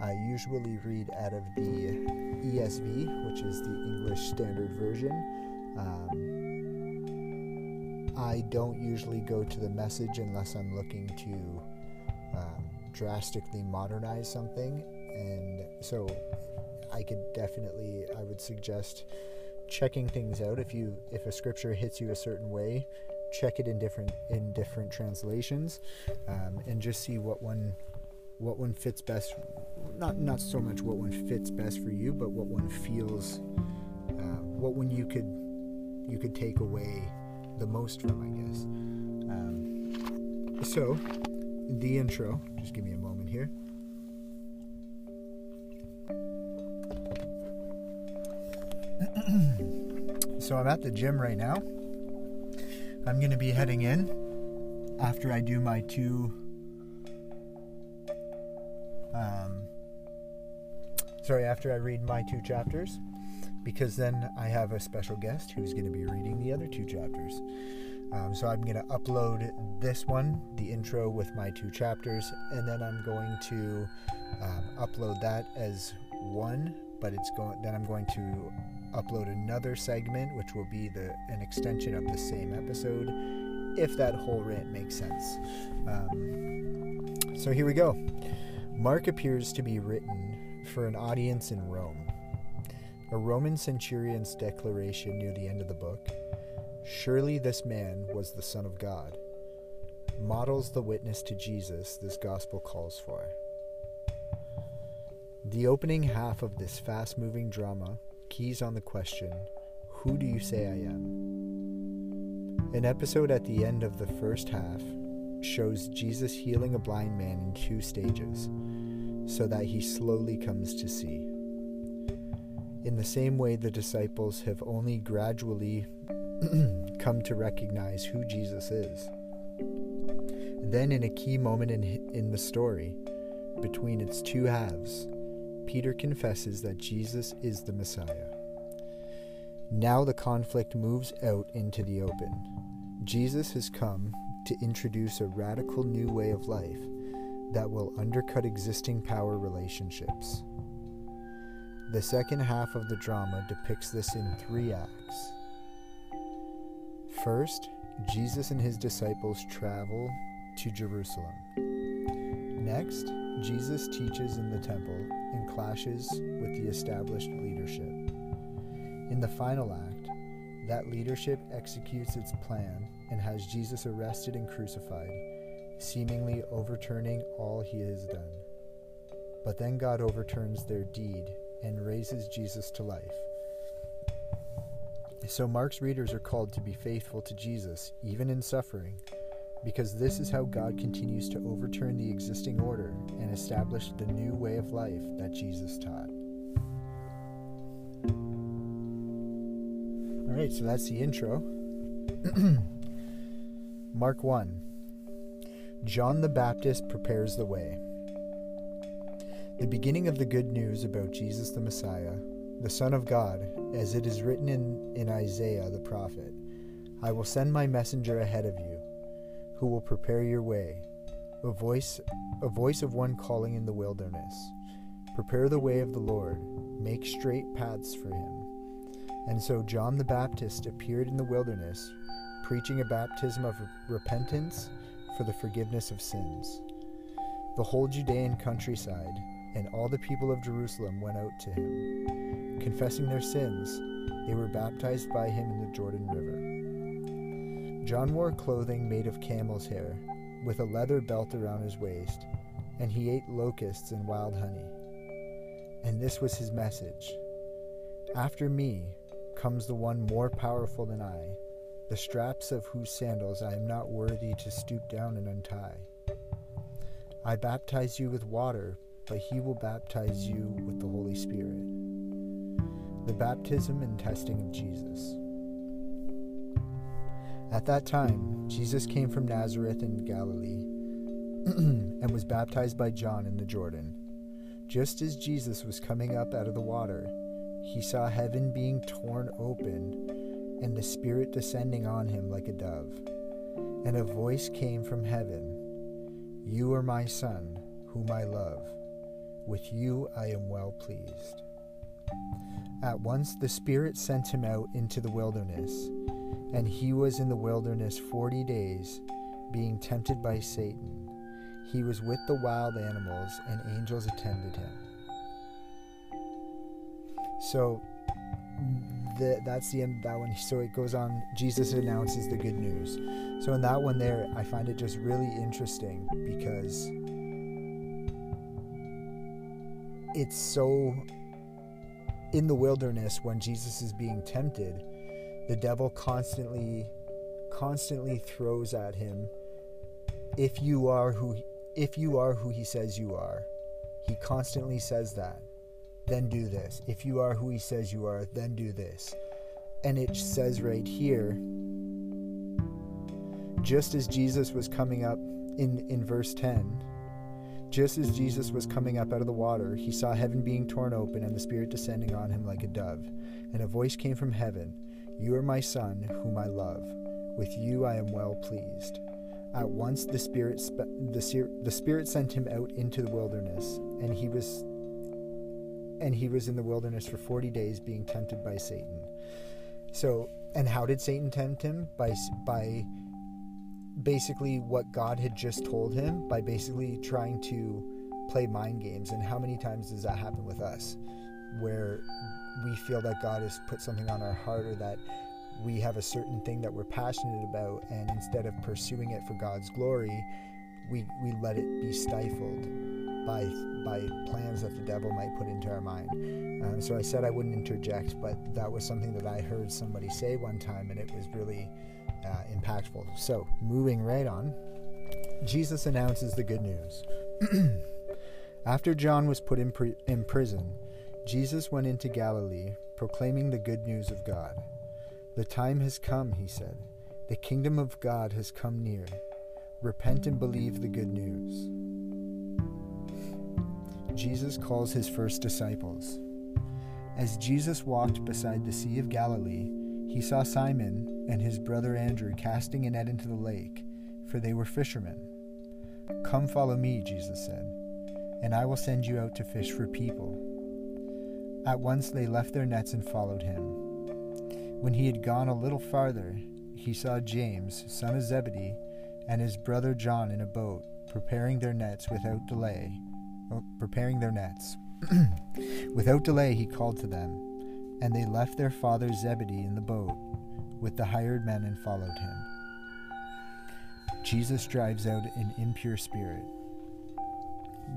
I 0.02 0.14
usually 0.14 0.80
read 0.86 1.10
out 1.20 1.34
of 1.34 1.44
the 1.56 2.06
ESV, 2.46 3.30
which 3.30 3.42
is 3.42 3.62
the 3.62 3.72
English 3.72 4.22
Standard 4.22 4.72
Version. 4.80 5.12
Um, 5.78 6.08
I 8.18 8.42
don't 8.50 8.80
usually 8.80 9.20
go 9.20 9.44
to 9.44 9.60
the 9.60 9.70
message 9.70 10.20
unless 10.20 10.56
I'm 10.56 10.76
looking 10.76 11.08
to 11.08 11.62
um, 12.38 12.69
drastically 13.00 13.64
modernize 13.64 14.32
something. 14.32 14.84
And 15.16 15.84
so 15.84 16.08
I 16.92 17.04
could 17.04 17.22
definitely, 17.34 18.06
I 18.18 18.24
would 18.24 18.42
suggest 18.42 19.06
checking 19.68 20.08
things 20.08 20.42
out 20.42 20.60
if 20.60 20.74
you 20.74 20.98
if 21.12 21.28
a 21.28 21.32
scripture 21.32 21.76
hits 21.76 22.02
you 22.02 22.10
a 22.10 22.16
certain 22.16 22.50
way 22.50 22.88
check 23.32 23.60
it 23.60 23.68
in 23.68 23.78
different 23.78 24.12
in 24.32 24.52
different 24.54 24.92
translations 24.92 25.80
um, 26.28 26.60
and 26.66 26.82
just 26.82 27.04
see 27.04 27.20
what 27.20 27.40
one 27.44 27.76
what 28.40 28.58
one 28.58 28.74
fits 28.74 29.00
best 29.00 29.36
not 29.98 30.18
not 30.18 30.40
so 30.40 30.60
much 30.60 30.82
what 30.82 30.98
one 30.98 31.12
fits 31.28 31.50
best 31.50 31.84
for 31.84 31.90
you, 31.90 32.14
but 32.14 32.32
what 32.32 32.48
one 32.48 32.70
feels, 32.70 33.40
uh, 34.10 34.42
what 34.42 34.74
one 34.74 34.90
you 34.90 35.06
could 35.06 35.28
you 36.10 36.18
could 36.18 36.36
take 36.36 36.60
away 36.60 37.04
the 37.60 37.68
most 37.68 38.02
from, 38.02 38.22
I 38.22 38.30
guess. 38.42 38.64
Um, 39.30 40.64
so, 40.64 40.98
the 41.70 41.98
intro. 41.98 42.42
Just 42.60 42.74
give 42.74 42.84
me 42.84 42.94
a 42.94 42.98
moment 42.98 43.30
here. 43.30 43.50
so 50.40 50.58
I'm 50.58 50.68
at 50.68 50.82
the 50.82 50.92
gym 50.92 51.22
right 51.22 51.38
now. 51.38 51.56
I'm 53.08 53.20
going 53.20 53.32
to 53.32 53.38
be 53.38 53.52
heading 53.52 53.84
in 53.84 54.98
after 55.00 55.32
I 55.32 55.40
do 55.40 55.60
my 55.60 55.82
two 55.82 56.34
um, 59.14 59.64
sorry, 61.24 61.44
after 61.46 61.72
I 61.72 61.76
read 61.76 62.04
my 62.04 62.24
two 62.24 62.42
chapters, 62.42 62.98
because 63.64 63.96
then 63.96 64.30
I 64.38 64.48
have 64.48 64.72
a 64.72 64.80
special 64.80 65.16
guest 65.16 65.52
who's 65.52 65.74
going 65.74 65.86
to 65.86 65.92
be 65.92 66.06
reading 66.06 66.40
the 66.40 66.52
other 66.52 66.68
two 66.68 66.86
chapters. 66.86 67.40
Um, 68.12 68.34
so 68.34 68.48
I'm 68.48 68.62
going 68.62 68.76
to 68.76 68.84
upload 68.84 69.52
this 69.80 70.08
one, 70.08 70.42
the 70.56 70.72
intro 70.72 71.10
with 71.10 71.36
my 71.36 71.52
two 71.52 71.70
chapters, 71.70 72.32
and 72.52 72.68
then 72.68 72.82
I'm 72.82 73.04
going 73.06 73.38
to 73.50 73.88
um, 74.42 74.64
upload 74.80 75.22
that 75.22 75.46
as 75.56 75.94
one. 76.22 76.74
But 77.00 77.14
it's 77.14 77.32
going. 77.38 77.62
Then 77.62 77.76
I'm 77.76 77.86
going 77.86 78.06
to 78.08 78.52
upload 78.94 79.32
another 79.32 79.76
segment, 79.76 80.36
which 80.36 80.54
will 80.54 80.68
be 80.70 80.90
the 80.90 81.16
an 81.30 81.42
extension 81.42 81.96
of 81.96 82.06
the 82.12 82.18
same 82.18 82.54
episode, 82.54 83.08
if 83.78 83.96
that 83.98 84.16
whole 84.16 84.42
rant 84.42 84.70
makes 84.70 84.96
sense. 84.96 85.38
Um, 85.88 87.16
so 87.38 87.54
here 87.54 87.66
we 87.66 87.74
go. 87.74 87.96
Mark 88.76 89.08
appears 89.08 89.54
to 89.54 89.62
be 89.62 89.80
written 89.80 90.66
for 90.74 90.88
an 90.88 90.96
audience 90.96 91.52
in 91.52 91.66
Rome. 91.70 92.06
A 93.12 93.18
Roman 93.18 93.56
centurion's 93.56 94.36
declaration 94.36 95.18
near 95.18 95.34
the 95.34 95.48
end 95.48 95.62
of 95.62 95.68
the 95.68 95.74
book, 95.74 96.10
surely 96.90 97.38
this 97.38 97.66
man 97.66 98.08
was 98.14 98.32
the 98.32 98.42
Son 98.42 98.66
of 98.66 98.80
God, 98.80 99.18
models 100.20 100.72
the 100.72 100.82
witness 100.82 101.22
to 101.22 101.36
Jesus 101.36 101.98
this 101.98 102.18
gospel 102.18 102.60
calls 102.60 103.00
for. 103.00 103.24
The 105.46 105.68
opening 105.68 106.02
half 106.02 106.42
of 106.42 106.58
this 106.58 106.80
fast 106.80 107.18
moving 107.18 107.50
drama 107.50 108.00
keys 108.30 108.62
on 108.62 108.74
the 108.74 108.82
question 108.82 109.32
Who 109.90 110.18
do 110.18 110.26
you 110.26 110.40
say 110.40 110.66
I 110.66 110.90
am? 110.90 112.58
An 112.74 112.86
episode 112.86 113.30
at 113.32 113.46
the 113.46 113.64
end 113.64 113.84
of 113.84 113.98
the 113.98 114.08
first 114.08 114.50
half 114.50 114.82
shows 115.42 115.88
Jesus 115.90 116.34
healing 116.34 116.76
a 116.76 116.80
blind 116.80 117.18
man 117.18 117.40
in 117.40 117.54
two 117.54 117.82
stages 117.82 118.50
so 119.32 119.48
that 119.48 119.66
he 119.66 119.80
slowly 119.80 120.38
comes 120.38 120.76
to 120.82 120.90
see. 120.90 121.28
In 122.84 122.96
the 122.96 123.04
same 123.04 123.38
way, 123.38 123.56
the 123.56 123.72
disciples 123.72 124.42
have 124.42 124.64
only 124.66 124.98
gradually 124.98 125.86
come 127.00 127.22
to 127.24 127.36
recognize 127.36 128.06
who 128.06 128.24
Jesus 128.26 128.72
is. 128.72 129.10
Then, 130.62 130.92
in 130.92 131.04
a 131.04 131.10
key 131.10 131.38
moment 131.38 131.72
in, 131.72 131.84
in 132.14 132.32
the 132.32 132.38
story, 132.38 132.96
between 133.62 134.02
its 134.02 134.22
two 134.22 134.46
halves, 134.46 135.08
Peter 135.66 135.94
confesses 135.94 136.62
that 136.62 136.78
Jesus 136.78 137.34
is 137.42 137.64
the 137.64 137.74
Messiah. 137.74 138.30
Now 139.72 140.04
the 140.04 140.14
conflict 140.14 140.76
moves 140.76 141.14
out 141.24 141.48
into 141.54 141.84
the 141.84 142.02
open. 142.02 142.34
Jesus 143.04 143.52
has 143.54 143.70
come 143.70 144.14
to 144.48 144.56
introduce 144.62 145.22
a 145.22 145.28
radical 145.28 145.84
new 145.84 146.08
way 146.08 146.32
of 146.32 146.48
life 146.48 146.80
that 147.54 147.70
will 147.70 147.94
undercut 148.00 148.46
existing 148.46 149.02
power 149.02 149.38
relationships. 149.38 150.44
The 151.92 152.02
second 152.02 152.40
half 152.40 152.76
of 152.76 152.88
the 152.88 152.98
drama 152.98 153.46
depicts 153.48 153.90
this 153.90 154.16
in 154.16 154.36
three 154.48 154.74
acts. 154.74 155.32
First, 157.24 157.70
Jesus 158.14 158.52
and 158.52 158.62
his 158.62 158.78
disciples 158.78 159.46
travel 159.50 160.10
to 160.58 160.72
Jerusalem. 160.72 161.34
Next, 162.64 163.12
Jesus 163.42 163.88
teaches 163.88 164.38
in 164.38 164.50
the 164.50 164.60
temple 164.60 165.06
and 165.34 165.50
clashes 165.50 166.10
with 166.12 166.56
the 166.56 166.68
established 166.70 167.30
leadership. 167.30 167.88
In 169.12 169.20
the 169.20 169.28
final 169.28 169.74
act, 169.74 170.08
that 170.68 170.92
leadership 170.92 171.40
executes 171.52 172.16
its 172.16 172.32
plan 172.46 172.88
and 173.12 173.20
has 173.20 173.48
Jesus 173.48 173.86
arrested 173.86 174.36
and 174.36 174.48
crucified 174.48 175.10
seemingly 175.80 176.44
overturning 176.52 177.24
all 177.38 177.62
he 177.62 177.80
has 177.82 178.06
done. 178.06 178.30
But 179.46 179.58
then 179.58 179.78
God 179.78 180.02
overturns 180.02 180.66
their 180.66 180.84
deed 180.84 181.26
and 181.64 181.86
raises 181.86 182.28
Jesus 182.28 182.70
to 182.72 182.84
life. 182.84 183.14
So 185.30 185.48
Mark's 185.48 185.80
readers 185.80 186.12
are 186.12 186.20
called 186.20 186.52
to 186.54 186.60
be 186.60 186.74
faithful 186.74 187.22
to 187.22 187.36
Jesus, 187.36 187.94
even 188.02 188.32
in 188.32 188.42
suffering, 188.42 188.96
because 189.64 189.94
this 189.94 190.20
is 190.20 190.32
how 190.32 190.46
God 190.46 190.80
continues 190.80 191.30
to 191.30 191.38
overturn 191.48 192.00
the 192.00 192.10
existing 192.10 192.60
order 192.60 192.96
and 193.20 193.32
establish 193.32 193.92
the 193.92 194.08
new 194.08 194.34
way 194.34 194.58
of 194.58 194.74
life 194.74 195.04
that 195.20 195.32
Jesus 195.32 195.78
taught. 195.78 196.10
All 200.26 200.36
right, 200.36 200.52
so 200.52 200.64
that's 200.64 200.90
the 200.90 200.98
intro. 201.00 201.44
Mark 203.94 204.24
1 204.24 204.60
John 205.84 206.22
the 206.22 206.30
Baptist 206.30 206.90
prepares 206.90 207.36
the 207.36 207.46
way. 207.46 207.78
The 209.60 209.68
beginning 209.68 210.08
of 210.08 210.18
the 210.18 210.26
good 210.26 210.48
news 210.48 210.84
about 210.84 211.12
Jesus 211.12 211.52
the 211.52 211.62
Messiah, 211.62 212.16
the 212.62 212.70
Son 212.70 212.94
of 212.94 213.06
God, 213.06 213.48
as 213.74 213.96
it 213.96 214.06
is 214.06 214.22
written 214.22 214.50
in, 214.50 214.94
in 214.96 215.10
Isaiah 215.10 215.70
the 215.70 215.80
prophet 215.80 216.34
I 217.02 217.14
will 217.14 217.24
send 217.24 217.54
my 217.54 217.66
messenger 217.66 218.20
ahead 218.20 218.46
of 218.46 218.60
you, 218.60 218.78
who 219.58 219.68
will 219.68 219.80
prepare 219.80 220.22
your 220.22 220.42
way, 220.42 220.82
a 221.46 221.52
voice, 221.52 222.02
a 222.42 222.50
voice 222.50 222.82
of 222.82 222.94
one 222.94 223.16
calling 223.16 223.56
in 223.56 223.66
the 223.66 223.72
wilderness. 223.72 224.52
Prepare 225.16 225.48
the 225.48 225.60
way 225.60 225.80
of 225.80 225.94
the 225.94 226.00
Lord, 226.00 226.42
make 226.82 227.06
straight 227.06 227.46
paths 227.56 227.96
for 227.96 228.10
him. 228.10 228.50
And 229.28 229.42
so 229.42 229.64
John 229.64 229.98
the 229.98 230.04
Baptist 230.04 230.66
appeared 230.66 231.08
in 231.08 231.16
the 231.16 231.24
wilderness, 231.24 231.90
preaching 232.44 232.82
a 232.82 232.86
baptism 232.86 233.46
of 233.46 233.56
repentance 233.88 234.70
for 235.18 235.24
the 235.24 235.34
forgiveness 235.34 235.92
of 235.92 236.02
sins. 236.02 236.62
The 237.56 237.64
whole 237.64 237.88
Judean 237.88 238.36
countryside 238.36 239.16
and 239.56 239.68
all 239.74 239.90
the 239.90 240.00
people 240.00 240.32
of 240.32 240.44
Jerusalem 240.44 241.02
went 241.02 241.18
out 241.18 241.40
to 241.42 241.50
him. 241.52 242.60
Confessing 242.60 243.08
their 243.08 243.22
sins, 243.22 243.80
they 244.28 244.36
were 244.36 244.48
baptized 244.48 245.12
by 245.12 245.30
him 245.30 245.50
in 245.52 245.62
the 245.62 245.76
Jordan 245.76 246.08
River. 246.08 247.86
John 247.86 248.14
wore 248.14 248.32
clothing 248.32 248.90
made 248.90 249.08
of 249.08 249.22
camel's 249.22 249.66
hair, 249.66 249.98
with 250.46 250.60
a 250.60 250.66
leather 250.66 251.02
belt 251.02 251.34
around 251.34 251.64
his 251.64 251.78
waist, 251.78 252.26
and 252.80 252.92
he 252.92 253.10
ate 253.10 253.28
locusts 253.28 253.92
and 253.92 254.06
wild 254.06 254.36
honey. 254.36 254.66
And 255.84 256.00
this 256.00 256.22
was 256.22 256.36
his 256.36 256.52
message 256.52 257.14
After 258.16 258.50
me 258.50 258.84
comes 259.36 259.66
the 259.66 259.76
one 259.76 260.06
more 260.08 260.30
powerful 260.30 260.86
than 260.86 261.02
I 261.02 261.36
the 261.90 261.98
straps 261.98 262.52
of 262.52 262.68
whose 262.68 262.92
sandals 262.92 263.42
I 263.42 263.54
am 263.54 263.66
not 263.66 263.90
worthy 263.90 264.36
to 264.36 264.52
stoop 264.52 264.88
down 264.90 265.18
and 265.18 265.28
untie. 265.28 265.76
I 267.26 267.36
baptize 267.36 268.00
you 268.00 268.12
with 268.12 268.24
water, 268.26 268.78
but 269.10 269.18
he 269.18 269.40
will 269.40 269.56
baptize 269.56 270.28
you 270.28 270.56
with 270.66 270.80
the 270.80 270.88
Holy 270.88 271.16
Spirit. 271.16 271.66
The 273.08 273.14
baptism 273.14 273.82
and 273.82 274.00
testing 274.00 274.40
of 274.40 274.52
Jesus. 274.52 275.16
At 277.52 277.66
that 277.66 277.88
time, 277.88 278.48
Jesus 278.48 278.86
came 278.86 279.10
from 279.10 279.28
Nazareth 279.28 279.82
in 279.82 280.06
Galilee 280.06 280.64
and 281.58 282.12
was 282.12 282.24
baptized 282.24 282.78
by 282.78 282.92
John 282.92 283.26
in 283.26 283.36
the 283.36 283.46
Jordan. 283.46 283.96
Just 284.68 285.02
as 285.02 285.16
Jesus 285.16 285.66
was 285.66 285.80
coming 285.80 286.16
up 286.16 286.36
out 286.36 286.48
of 286.48 286.54
the 286.54 286.62
water, 286.62 287.10
he 287.64 287.82
saw 287.82 288.08
heaven 288.08 288.54
being 288.54 288.80
torn 288.82 289.30
open 289.40 290.60
and 290.62 290.78
the 290.78 290.84
Spirit 290.84 291.34
descending 291.34 291.88
on 291.88 292.08
him 292.08 292.30
like 292.30 292.48
a 292.48 292.54
dove. 292.54 292.92
And 293.86 293.98
a 293.98 294.04
voice 294.04 294.50
came 294.54 294.84
from 294.84 295.04
heaven 295.04 296.44
You 296.46 296.74
are 296.74 296.84
my 296.84 297.06
Son, 297.06 297.58
whom 297.88 298.12
I 298.12 298.24
love. 298.24 298.62
With 299.48 299.74
you 299.74 300.10
I 300.18 300.28
am 300.28 300.50
well 300.50 300.72
pleased. 300.72 301.42
At 302.84 303.00
once 303.00 303.36
the 303.36 303.50
Spirit 303.50 303.98
sent 303.98 304.28
him 304.28 304.46
out 304.46 304.68
into 304.74 305.02
the 305.02 305.12
wilderness, 305.12 305.72
and 306.54 306.68
he 306.68 306.94
was 306.94 307.20
in 307.20 307.30
the 307.30 307.36
wilderness 307.36 308.00
forty 308.00 308.44
days, 308.44 309.02
being 309.52 309.80
tempted 309.80 310.24
by 310.24 310.40
Satan. 310.40 311.10
He 311.72 311.84
was 311.84 312.02
with 312.02 312.20
the 312.28 312.36
wild 312.36 312.78
animals, 312.78 313.32
and 313.48 313.62
angels 313.78 314.08
attended 314.08 314.56
him. 314.56 314.72
So, 317.52 317.82
the, 319.18 319.40
that's 319.46 319.72
the 319.72 319.84
end 319.84 319.98
of 319.98 320.04
that 320.04 320.18
one. 320.18 320.36
So 320.36 320.60
it 320.60 320.74
goes 320.74 320.96
on. 320.96 321.22
Jesus 321.38 321.74
announces 321.74 322.28
the 322.28 322.38
good 322.38 322.56
news. 322.56 322.96
So 323.46 323.54
in 323.54 323.62
that 323.62 323.82
one 323.82 323.98
there, 324.00 324.28
I 324.36 324.44
find 324.44 324.68
it 324.68 324.78
just 324.78 324.98
really 324.98 325.30
interesting 325.36 326.08
because 326.26 326.90
it's 330.16 330.38
so 330.38 330.96
in 332.34 332.48
the 332.48 332.56
wilderness 332.56 333.20
when 333.24 333.40
Jesus 333.40 333.82
is 333.82 333.94
being 333.94 334.22
tempted, 334.24 334.84
the 335.48 335.56
devil 335.56 335.90
constantly 335.90 336.88
constantly 337.52 338.20
throws 338.20 338.76
at 338.76 338.94
him 338.94 339.28
if 340.38 340.62
you 340.62 340.88
are 340.88 341.12
who 341.12 341.36
if 341.76 341.98
you 341.98 342.18
are 342.18 342.34
who 342.34 342.50
he 342.50 342.64
says 342.64 342.98
you 342.98 343.16
are. 343.16 343.44
He 344.08 344.16
constantly 344.24 344.80
says 344.80 345.14
that. 345.16 345.42
Then 346.08 346.30
do 346.30 346.48
this. 346.48 346.82
If 346.88 347.06
you 347.06 347.20
are 347.20 347.36
who 347.36 347.50
he 347.50 347.60
says 347.60 347.94
you 347.94 348.08
are, 348.08 348.26
then 348.34 348.56
do 348.56 348.72
this. 348.72 349.14
And 349.84 350.00
it 350.00 350.16
says 350.16 350.62
right 350.62 350.88
here 350.88 351.38
just 353.62 353.94
as 353.94 354.08
Jesus 354.08 354.52
was 354.52 354.68
coming 354.68 355.04
up 355.04 355.18
in 355.58 355.86
in 355.90 356.06
verse 356.06 356.34
10 356.34 356.84
just 357.70 357.98
as 357.98 358.18
Jesus 358.18 358.52
was 358.52 358.66
coming 358.66 358.98
up 358.98 359.14
out 359.14 359.22
of 359.22 359.28
the 359.28 359.34
water, 359.34 359.76
he 359.76 359.92
saw 359.92 360.14
heaven 360.14 360.42
being 360.42 360.68
torn 360.68 360.94
open 360.94 361.24
and 361.24 361.36
the 361.36 361.40
Spirit 361.40 361.70
descending 361.70 362.16
on 362.16 362.32
him 362.32 362.46
like 362.46 362.64
a 362.64 362.68
dove. 362.68 363.06
And 363.54 363.62
a 363.62 363.68
voice 363.68 363.96
came 363.96 364.16
from 364.16 364.32
heaven 364.32 364.74
You 365.20 365.36
are 365.36 365.42
my 365.42 365.60
Son, 365.60 366.08
whom 366.24 366.38
I 366.38 366.46
love. 366.46 366.84
With 367.38 367.56
you 367.58 367.86
I 367.86 367.96
am 367.96 368.12
well 368.12 368.36
pleased. 368.36 369.00
At 369.56 369.68
once 369.68 370.06
the 370.06 370.20
Spirit, 370.20 370.58
the, 370.58 371.62
the 371.64 371.72
Spirit 371.72 372.08
sent 372.08 372.34
him 372.34 372.48
out 372.52 372.72
into 372.72 373.02
the 373.02 373.12
wilderness, 373.12 373.78
and 374.02 374.14
he 374.14 374.30
was 374.30 374.64
and 376.02 376.16
he 376.16 376.30
was 376.30 376.48
in 376.48 376.56
the 376.56 376.64
wilderness 376.64 377.06
for 377.06 377.18
40 377.18 377.50
days 377.50 377.80
being 377.80 378.06
tempted 378.06 378.42
by 378.42 378.56
Satan. 378.56 379.04
So, 379.92 380.30
and 380.56 380.68
how 380.68 380.86
did 380.86 381.02
Satan 381.02 381.30
tempt 381.30 381.62
him? 381.62 381.90
By 381.98 382.14
by 382.46 382.84
basically 384.04 384.60
what 384.60 384.92
God 384.92 385.20
had 385.20 385.36
just 385.36 385.66
told 385.66 385.94
him 385.94 386.28
by 386.28 386.42
basically 386.42 386.98
trying 387.04 387.42
to 387.44 387.84
play 388.30 388.48
mind 388.48 388.82
games. 388.82 389.12
And 389.12 389.24
how 389.24 389.40
many 389.40 389.58
times 389.58 389.92
does 389.92 390.04
that 390.04 390.18
happen 390.18 390.46
with 390.46 390.62
us? 390.62 390.98
Where 391.60 392.02
we 392.64 392.76
feel 392.76 393.02
that 393.02 393.22
God 393.22 393.42
has 393.42 393.60
put 393.68 393.82
something 393.82 394.10
on 394.10 394.22
our 394.22 394.34
heart 394.34 394.66
or 394.66 394.76
that 394.76 394.98
we 395.64 395.80
have 395.82 395.98
a 395.98 396.02
certain 396.02 396.42
thing 396.42 396.62
that 396.62 396.74
we're 396.74 396.86
passionate 396.86 397.44
about, 397.44 397.84
and 397.90 398.10
instead 398.12 398.46
of 398.46 398.54
pursuing 398.62 399.12
it 399.12 399.22
for 399.28 399.34
God's 399.34 399.70
glory, 399.72 400.24
we, 400.90 401.06
we 401.24 401.34
let 401.42 401.58
it 401.58 401.82
be 401.82 401.92
stifled 401.92 402.68
by 403.26 403.44
by 403.86 404.00
plans 404.32 404.62
that 404.62 404.76
the 404.76 404.82
devil 404.82 405.12
might 405.12 405.36
put 405.38 405.48
into 405.48 405.70
our 405.70 405.82
mind. 405.82 406.10
Um, 406.64 406.82
so 406.82 406.98
I 406.98 407.02
said 407.02 407.24
I 407.24 407.30
wouldn't 407.30 407.56
interject, 407.56 408.20
but 408.22 408.38
that 408.56 408.72
was 408.72 408.86
something 408.86 409.14
that 409.14 409.26
I 409.26 409.42
heard 409.42 409.72
somebody 409.72 410.10
say 410.10 410.36
one 410.36 410.60
time, 410.60 410.90
and 410.92 411.00
it 411.00 411.12
was 411.14 411.28
really 411.34 411.70
uh, 412.26 412.44
impactful. 412.54 413.06
So, 413.18 413.48
moving 413.62 414.02
right 414.02 414.28
on, 414.28 414.54
Jesus 415.46 415.86
announces 415.86 416.34
the 416.34 416.44
good 416.44 416.62
news. 416.62 417.04
After 418.66 418.94
John 418.94 419.28
was 419.28 419.40
put 419.40 419.60
in, 419.60 419.74
in 420.08 420.24
prison, 420.24 420.74
Jesus 421.26 421.72
went 421.72 421.88
into 421.88 422.10
Galilee 422.10 422.72
proclaiming 422.96 423.50
the 423.50 423.58
good 423.58 423.86
news 423.88 424.12
of 424.12 424.26
God. 424.26 424.62
The 425.38 425.46
time 425.46 425.80
has 425.80 425.98
come, 425.98 426.34
he 426.34 426.48
said. 426.48 426.78
The 427.30 427.38
kingdom 427.38 427.80
of 427.80 428.00
God 428.02 428.34
has 428.34 428.52
come 428.52 428.84
near. 428.84 429.06
Repent 429.82 430.28
and 430.28 430.38
believe 430.38 430.82
the 430.82 430.90
good 430.90 431.08
news. 431.08 431.70
Jesus 434.16 434.58
calls 434.58 434.92
his 434.92 435.08
first 435.08 435.42
disciples. 435.42 436.20
As 437.18 437.38
Jesus 437.38 437.86
walked 437.86 438.26
beside 438.26 438.66
the 438.66 438.74
Sea 438.74 439.00
of 439.00 439.08
Galilee, 439.08 439.72
he 440.10 440.22
saw 440.22 440.42
Simon 440.42 441.28
and 441.30 441.40
his 441.40 441.60
brother 441.60 441.96
Andrew 441.96 442.34
casting 442.36 442.88
a 442.88 442.90
net 442.90 443.08
into 443.08 443.28
the 443.28 443.36
lake, 443.36 443.84
for 444.28 444.40
they 444.40 444.54
were 444.54 444.66
fishermen. 444.66 445.20
Come 446.26 446.48
follow 446.48 446.76
me, 446.76 447.04
Jesus 447.06 447.46
said, 447.46 447.64
and 448.42 448.56
I 448.56 448.66
will 448.66 448.76
send 448.76 449.06
you 449.06 449.20
out 449.20 449.36
to 449.36 449.44
fish 449.44 449.72
for 449.72 449.86
people. 449.86 450.44
At 451.68 451.80
once 451.80 452.10
they 452.10 452.26
left 452.26 452.54
their 452.54 452.66
nets 452.66 452.94
and 452.94 453.08
followed 453.08 453.44
him. 453.44 453.62
When 454.82 454.96
he 454.96 455.06
had 455.06 455.24
gone 455.24 455.48
a 455.48 455.54
little 455.54 455.80
farther, 455.80 456.40
he 456.76 456.92
saw 456.92 457.20
James, 457.20 457.86
son 457.88 458.16
of 458.16 458.24
Zebedee, 458.24 458.74
and 459.28 459.40
his 459.40 459.58
brother 459.58 459.94
John 459.94 460.32
in 460.32 460.42
a 460.42 460.48
boat, 460.48 460.84
preparing 461.12 461.60
their 461.60 461.74
nets 461.74 462.10
without 462.10 462.48
delay. 462.48 462.92
Oh, 463.52 463.64
preparing 463.78 464.20
their 464.20 464.32
nets. 464.32 464.76
without 465.94 466.24
delay, 466.24 466.56
he 466.56 466.66
called 466.66 466.98
to 467.02 467.08
them 467.08 467.49
and 468.02 468.14
they 468.14 468.26
left 468.26 468.58
their 468.58 468.70
father 468.70 469.12
Zebedee 469.14 469.66
in 469.66 469.76
the 469.76 469.82
boat 469.82 470.16
with 470.80 470.96
the 470.96 471.06
hired 471.06 471.46
men 471.46 471.66
and 471.66 471.78
followed 471.80 472.18
him. 472.18 472.46
Jesus 474.24 474.68
drives 474.68 475.08
out 475.08 475.24
an 475.36 475.54
impure 475.58 475.98
spirit. 475.98 476.44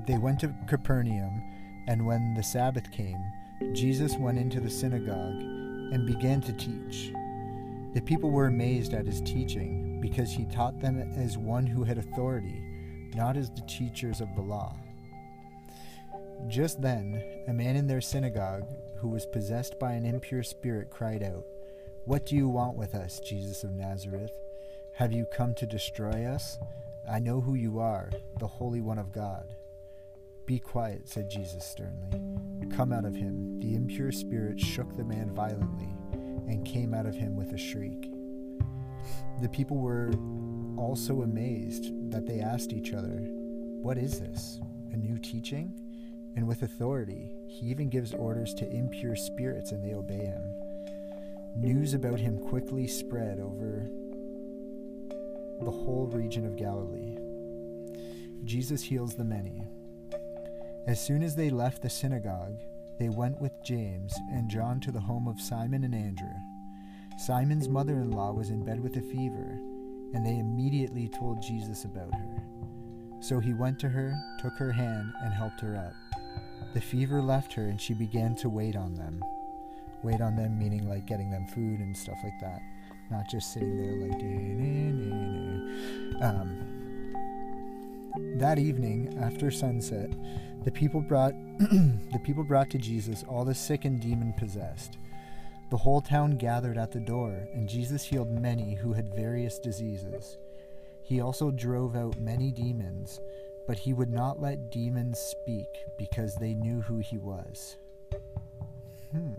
They 0.07 0.17
went 0.17 0.39
to 0.39 0.53
Capernaum, 0.67 1.41
and 1.87 2.05
when 2.05 2.33
the 2.33 2.43
Sabbath 2.43 2.91
came, 2.91 3.21
Jesus 3.73 4.15
went 4.17 4.37
into 4.37 4.59
the 4.59 4.69
synagogue 4.69 5.41
and 5.93 6.05
began 6.05 6.41
to 6.41 6.53
teach. 6.53 7.13
The 7.93 8.01
people 8.01 8.31
were 8.31 8.47
amazed 8.47 8.93
at 8.93 9.05
his 9.05 9.21
teaching 9.21 10.01
because 10.01 10.31
he 10.31 10.45
taught 10.45 10.79
them 10.79 10.99
as 11.15 11.37
one 11.37 11.65
who 11.65 11.83
had 11.83 11.97
authority, 11.97 12.61
not 13.15 13.37
as 13.37 13.49
the 13.51 13.61
teachers 13.61 14.19
of 14.19 14.33
the 14.35 14.41
law. 14.41 14.75
Just 16.47 16.81
then, 16.81 17.23
a 17.47 17.53
man 17.53 17.75
in 17.75 17.87
their 17.87 18.01
synagogue 18.01 18.65
who 19.03 19.09
was 19.09 19.25
possessed 19.25 19.77
by 19.77 19.91
an 19.91 20.05
impure 20.05 20.43
spirit 20.43 20.89
cried 20.89 21.21
out, 21.21 21.43
What 22.05 22.25
do 22.25 22.37
you 22.37 22.47
want 22.47 22.77
with 22.77 22.95
us, 22.95 23.19
Jesus 23.19 23.65
of 23.65 23.73
Nazareth? 23.73 24.31
Have 24.93 25.11
you 25.11 25.25
come 25.25 25.53
to 25.55 25.65
destroy 25.65 26.25
us? 26.25 26.57
I 27.11 27.19
know 27.19 27.41
who 27.41 27.55
you 27.55 27.79
are, 27.79 28.09
the 28.39 28.47
Holy 28.47 28.79
One 28.79 28.97
of 28.97 29.11
God. 29.11 29.55
Be 30.45 30.57
quiet, 30.57 31.09
said 31.09 31.29
Jesus 31.29 31.65
sternly. 31.65 32.21
Come 32.73 32.93
out 32.93 33.03
of 33.03 33.13
him. 33.13 33.59
The 33.59 33.75
impure 33.75 34.13
spirit 34.13 34.57
shook 34.57 34.95
the 34.95 35.03
man 35.03 35.35
violently 35.35 35.93
and 36.47 36.65
came 36.65 36.93
out 36.93 37.05
of 37.05 37.15
him 37.15 37.35
with 37.35 37.51
a 37.51 37.57
shriek. 37.57 38.09
The 39.41 39.49
people 39.49 39.79
were 39.79 40.13
also 40.77 41.23
amazed 41.23 42.09
that 42.09 42.25
they 42.25 42.39
asked 42.39 42.71
each 42.71 42.93
other, 42.93 43.19
What 43.81 43.97
is 43.97 44.21
this? 44.21 44.61
A 44.93 44.95
new 44.95 45.19
teaching? 45.19 45.82
And 46.35 46.47
with 46.47 46.63
authority. 46.63 47.31
He 47.47 47.67
even 47.67 47.89
gives 47.89 48.13
orders 48.13 48.53
to 48.55 48.69
impure 48.69 49.15
spirits, 49.15 49.71
and 49.71 49.83
they 49.83 49.93
obey 49.93 50.25
him. 50.25 50.43
News 51.55 51.93
about 51.93 52.19
him 52.19 52.39
quickly 52.39 52.87
spread 52.87 53.39
over 53.39 53.87
the 55.61 55.71
whole 55.71 56.07
region 56.11 56.45
of 56.45 56.57
Galilee. 56.57 57.17
Jesus 58.43 58.81
heals 58.83 59.15
the 59.15 59.23
many. 59.23 59.63
As 60.87 61.05
soon 61.05 61.23
as 61.23 61.35
they 61.35 61.49
left 61.49 61.81
the 61.81 61.89
synagogue, 61.89 62.57
they 62.99 63.09
went 63.09 63.39
with 63.39 63.63
James 63.63 64.13
and 64.31 64.49
John 64.49 64.79
to 64.81 64.91
the 64.91 64.99
home 64.99 65.27
of 65.27 65.39
Simon 65.39 65.83
and 65.83 65.95
Andrew. 65.95 66.33
Simon's 67.17 67.69
mother 67.69 67.99
in 67.99 68.11
law 68.11 68.31
was 68.31 68.49
in 68.49 68.65
bed 68.65 68.81
with 68.81 68.97
a 68.97 69.01
fever, 69.01 69.59
and 70.13 70.25
they 70.25 70.39
immediately 70.39 71.07
told 71.07 71.41
Jesus 71.41 71.85
about 71.85 72.13
her. 72.13 72.43
So 73.21 73.39
he 73.39 73.53
went 73.53 73.79
to 73.79 73.89
her, 73.89 74.13
took 74.39 74.53
her 74.57 74.71
hand, 74.71 75.13
and 75.23 75.33
helped 75.33 75.61
her 75.61 75.77
up. 75.77 75.93
The 76.73 76.81
fever 76.81 77.21
left 77.21 77.53
her 77.53 77.67
and 77.67 77.79
she 77.79 77.93
began 77.93 78.35
to 78.35 78.49
wait 78.49 78.75
on 78.75 78.95
them. 78.95 79.23
Wait 80.03 80.21
on 80.21 80.35
them 80.35 80.57
meaning 80.59 80.87
like 80.89 81.05
getting 81.05 81.31
them 81.31 81.47
food 81.47 81.79
and 81.79 81.95
stuff 81.95 82.17
like 82.23 82.39
that, 82.41 82.61
not 83.09 83.29
just 83.29 83.53
sitting 83.53 83.77
there 83.77 83.95
like. 84.07 84.21
Um, 86.21 86.73
that 88.37 88.59
evening, 88.59 89.17
after 89.21 89.49
sunset, 89.49 90.11
the 90.63 90.71
people 90.71 91.01
brought 91.01 91.33
the 91.59 92.21
people 92.23 92.43
brought 92.43 92.69
to 92.71 92.77
Jesus 92.77 93.23
all 93.27 93.45
the 93.45 93.55
sick 93.55 93.85
and 93.85 93.99
demon 94.01 94.33
possessed. 94.37 94.97
The 95.71 95.77
whole 95.77 96.01
town 96.01 96.37
gathered 96.37 96.77
at 96.77 96.91
the 96.91 96.99
door, 96.99 97.47
and 97.53 97.67
Jesus 97.67 98.03
healed 98.03 98.29
many 98.29 98.75
who 98.75 98.93
had 98.93 99.15
various 99.15 99.57
diseases. 99.57 100.37
He 101.03 101.19
also 101.19 101.51
drove 101.51 101.95
out 101.95 102.19
many 102.19 102.51
demons 102.51 103.19
but 103.67 103.79
he 103.79 103.93
would 103.93 104.09
not 104.09 104.41
let 104.41 104.71
demons 104.71 105.19
speak 105.19 105.67
because 105.97 106.35
they 106.35 106.53
knew 106.53 106.81
who 106.81 106.99
he 106.99 107.17
was. 107.17 107.77
Hmm. 109.11 109.33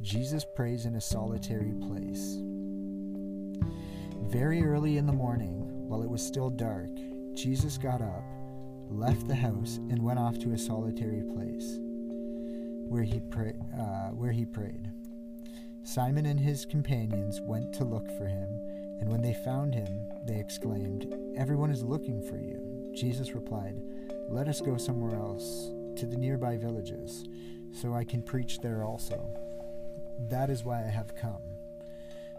Jesus 0.00 0.44
prays 0.44 0.84
in 0.84 0.96
a 0.96 1.00
solitary 1.00 1.72
place. 1.86 2.38
Very 4.30 4.62
early 4.64 4.98
in 4.98 5.06
the 5.06 5.12
morning, 5.12 5.88
while 5.88 6.02
it 6.02 6.10
was 6.10 6.24
still 6.24 6.50
dark, 6.50 6.90
Jesus 7.34 7.78
got 7.78 8.00
up, 8.00 8.24
left 8.88 9.28
the 9.28 9.34
house, 9.34 9.76
and 9.90 10.02
went 10.02 10.18
off 10.18 10.38
to 10.40 10.52
a 10.52 10.58
solitary 10.58 11.22
place 11.22 11.78
where 12.88 13.02
he, 13.02 13.20
pray, 13.20 13.54
uh, 13.78 14.08
where 14.10 14.32
he 14.32 14.44
prayed. 14.44 14.90
Simon 15.82 16.26
and 16.26 16.38
his 16.38 16.66
companions 16.66 17.40
went 17.40 17.72
to 17.74 17.84
look 17.84 18.06
for 18.18 18.26
him 18.26 18.71
and 19.02 19.10
when 19.10 19.20
they 19.20 19.34
found 19.34 19.74
him, 19.74 20.08
they 20.28 20.38
exclaimed, 20.38 21.12
Everyone 21.36 21.72
is 21.72 21.82
looking 21.82 22.22
for 22.22 22.36
you. 22.36 22.92
Jesus 22.94 23.34
replied, 23.34 23.82
Let 24.28 24.46
us 24.46 24.60
go 24.60 24.76
somewhere 24.76 25.16
else, 25.16 25.72
to 25.96 26.06
the 26.06 26.16
nearby 26.16 26.56
villages, 26.56 27.24
so 27.72 27.94
I 27.94 28.04
can 28.04 28.22
preach 28.22 28.60
there 28.60 28.84
also. 28.84 29.28
That 30.30 30.50
is 30.50 30.62
why 30.62 30.84
I 30.84 30.88
have 30.88 31.16
come. 31.16 31.42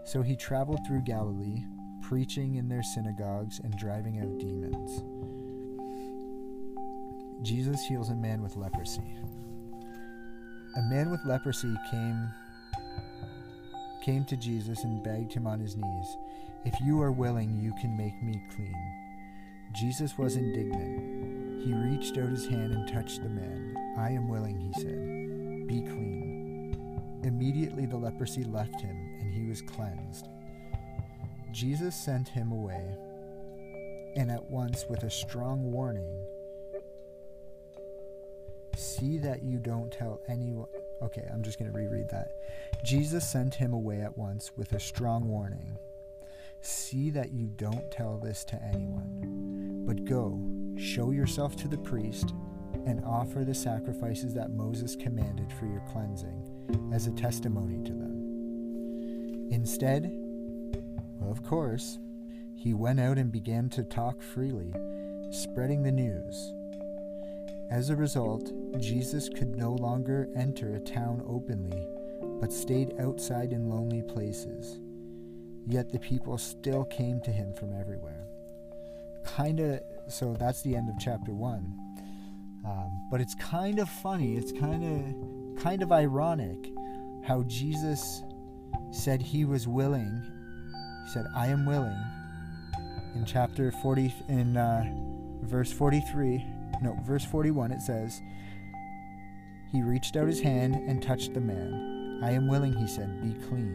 So 0.06 0.22
he 0.22 0.36
traveled 0.36 0.80
through 0.86 1.02
Galilee, 1.02 1.62
preaching 2.08 2.54
in 2.54 2.70
their 2.70 2.82
synagogues 2.82 3.60
and 3.62 3.76
driving 3.76 4.20
out 4.20 4.38
demons. 4.38 5.02
Jesus 7.46 7.84
heals 7.84 8.08
a 8.08 8.16
man 8.16 8.40
with 8.40 8.56
leprosy. 8.56 9.18
A 10.78 10.82
man 10.88 11.10
with 11.10 11.20
leprosy 11.26 11.74
came 11.90 12.30
came 14.04 14.24
to 14.26 14.36
Jesus 14.36 14.84
and 14.84 15.02
begged 15.02 15.32
him 15.32 15.46
on 15.46 15.58
his 15.58 15.76
knees, 15.76 16.16
"If 16.64 16.80
you 16.80 17.00
are 17.02 17.12
willing, 17.12 17.58
you 17.60 17.72
can 17.80 17.96
make 17.96 18.22
me 18.22 18.42
clean." 18.54 18.74
Jesus 19.72 20.16
was 20.16 20.36
indignant. 20.36 21.62
He 21.62 21.72
reached 21.72 22.18
out 22.18 22.30
his 22.30 22.46
hand 22.46 22.72
and 22.72 22.88
touched 22.88 23.22
the 23.22 23.28
man. 23.28 23.76
"I 23.96 24.10
am 24.10 24.28
willing," 24.28 24.58
he 24.58 24.72
said. 24.74 25.66
"Be 25.66 25.82
clean." 25.82 27.20
Immediately 27.22 27.86
the 27.86 27.96
leprosy 27.96 28.44
left 28.44 28.80
him 28.80 28.96
and 29.20 29.32
he 29.32 29.46
was 29.46 29.62
cleansed. 29.62 30.28
Jesus 31.52 31.94
sent 31.94 32.28
him 32.28 32.52
away, 32.52 32.96
and 34.16 34.30
at 34.30 34.50
once 34.50 34.88
with 34.88 35.04
a 35.04 35.10
strong 35.10 35.72
warning, 35.72 36.26
See 38.76 39.18
that 39.18 39.42
you 39.42 39.58
don't 39.58 39.92
tell 39.92 40.20
anyone. 40.28 40.68
Okay, 41.02 41.28
I'm 41.32 41.42
just 41.42 41.58
going 41.58 41.70
to 41.70 41.76
reread 41.76 42.08
that. 42.10 42.32
Jesus 42.84 43.28
sent 43.28 43.54
him 43.54 43.72
away 43.72 44.00
at 44.00 44.16
once 44.16 44.52
with 44.56 44.72
a 44.72 44.80
strong 44.80 45.28
warning 45.28 45.76
See 46.64 47.10
that 47.10 47.32
you 47.32 47.48
don't 47.56 47.90
tell 47.90 48.18
this 48.18 48.44
to 48.46 48.62
anyone, 48.62 49.84
but 49.86 50.04
go, 50.04 50.40
show 50.76 51.10
yourself 51.10 51.56
to 51.56 51.68
the 51.68 51.78
priest, 51.78 52.32
and 52.86 53.04
offer 53.04 53.44
the 53.44 53.54
sacrifices 53.54 54.34
that 54.34 54.50
Moses 54.50 54.96
commanded 54.96 55.52
for 55.52 55.66
your 55.66 55.82
cleansing 55.92 56.90
as 56.92 57.06
a 57.06 57.12
testimony 57.12 57.82
to 57.84 57.92
them. 57.92 59.48
Instead, 59.50 60.10
well, 61.20 61.30
of 61.30 61.42
course, 61.42 61.98
he 62.56 62.74
went 62.74 63.00
out 63.00 63.18
and 63.18 63.30
began 63.30 63.68
to 63.70 63.84
talk 63.84 64.22
freely, 64.22 64.72
spreading 65.30 65.82
the 65.82 65.92
news 65.92 66.52
as 67.70 67.90
a 67.90 67.96
result, 67.96 68.52
Jesus 68.78 69.28
could 69.28 69.56
no 69.56 69.72
longer 69.72 70.28
enter 70.36 70.74
a 70.74 70.80
town 70.80 71.22
openly, 71.26 71.88
but 72.40 72.52
stayed 72.52 72.94
outside 73.00 73.52
in 73.52 73.68
lonely 73.68 74.02
places. 74.02 74.78
Yet 75.66 75.92
the 75.92 75.98
people 75.98 76.38
still 76.38 76.84
came 76.84 77.20
to 77.22 77.30
him 77.30 77.54
from 77.54 77.78
everywhere. 77.78 78.26
Kind 79.24 79.60
of, 79.60 79.80
so 80.08 80.36
that's 80.38 80.62
the 80.62 80.76
end 80.76 80.88
of 80.88 80.96
chapter 80.98 81.32
one. 81.32 81.78
Um, 82.66 83.08
but 83.10 83.20
it's 83.20 83.34
kind 83.34 83.78
of 83.78 83.88
funny. 83.88 84.36
It's 84.36 84.52
kind 84.52 84.84
of, 84.84 85.62
kind 85.62 85.82
of 85.82 85.92
ironic 85.92 86.58
how 87.26 87.42
Jesus 87.44 88.22
said 88.90 89.22
he 89.22 89.44
was 89.44 89.66
willing. 89.66 90.22
He 91.04 91.10
said, 91.12 91.26
"I 91.34 91.48
am 91.48 91.66
willing." 91.66 91.98
In 93.14 93.24
chapter 93.24 93.70
forty, 93.82 94.12
in 94.28 94.56
uh, 94.56 94.84
verse 95.42 95.72
forty-three, 95.72 96.44
no, 96.82 96.96
verse 97.02 97.24
41, 97.24 97.72
it 97.72 97.80
says, 97.80 98.20
He 99.72 99.82
reached 99.82 100.16
out 100.16 100.26
his 100.26 100.40
hand 100.40 100.74
and 100.74 101.02
touched 101.02 101.34
the 101.34 101.40
man. 101.40 102.20
I 102.22 102.30
am 102.30 102.48
willing, 102.48 102.74
he 102.74 102.86
said, 102.86 103.22
be 103.22 103.34
clean. 103.46 103.74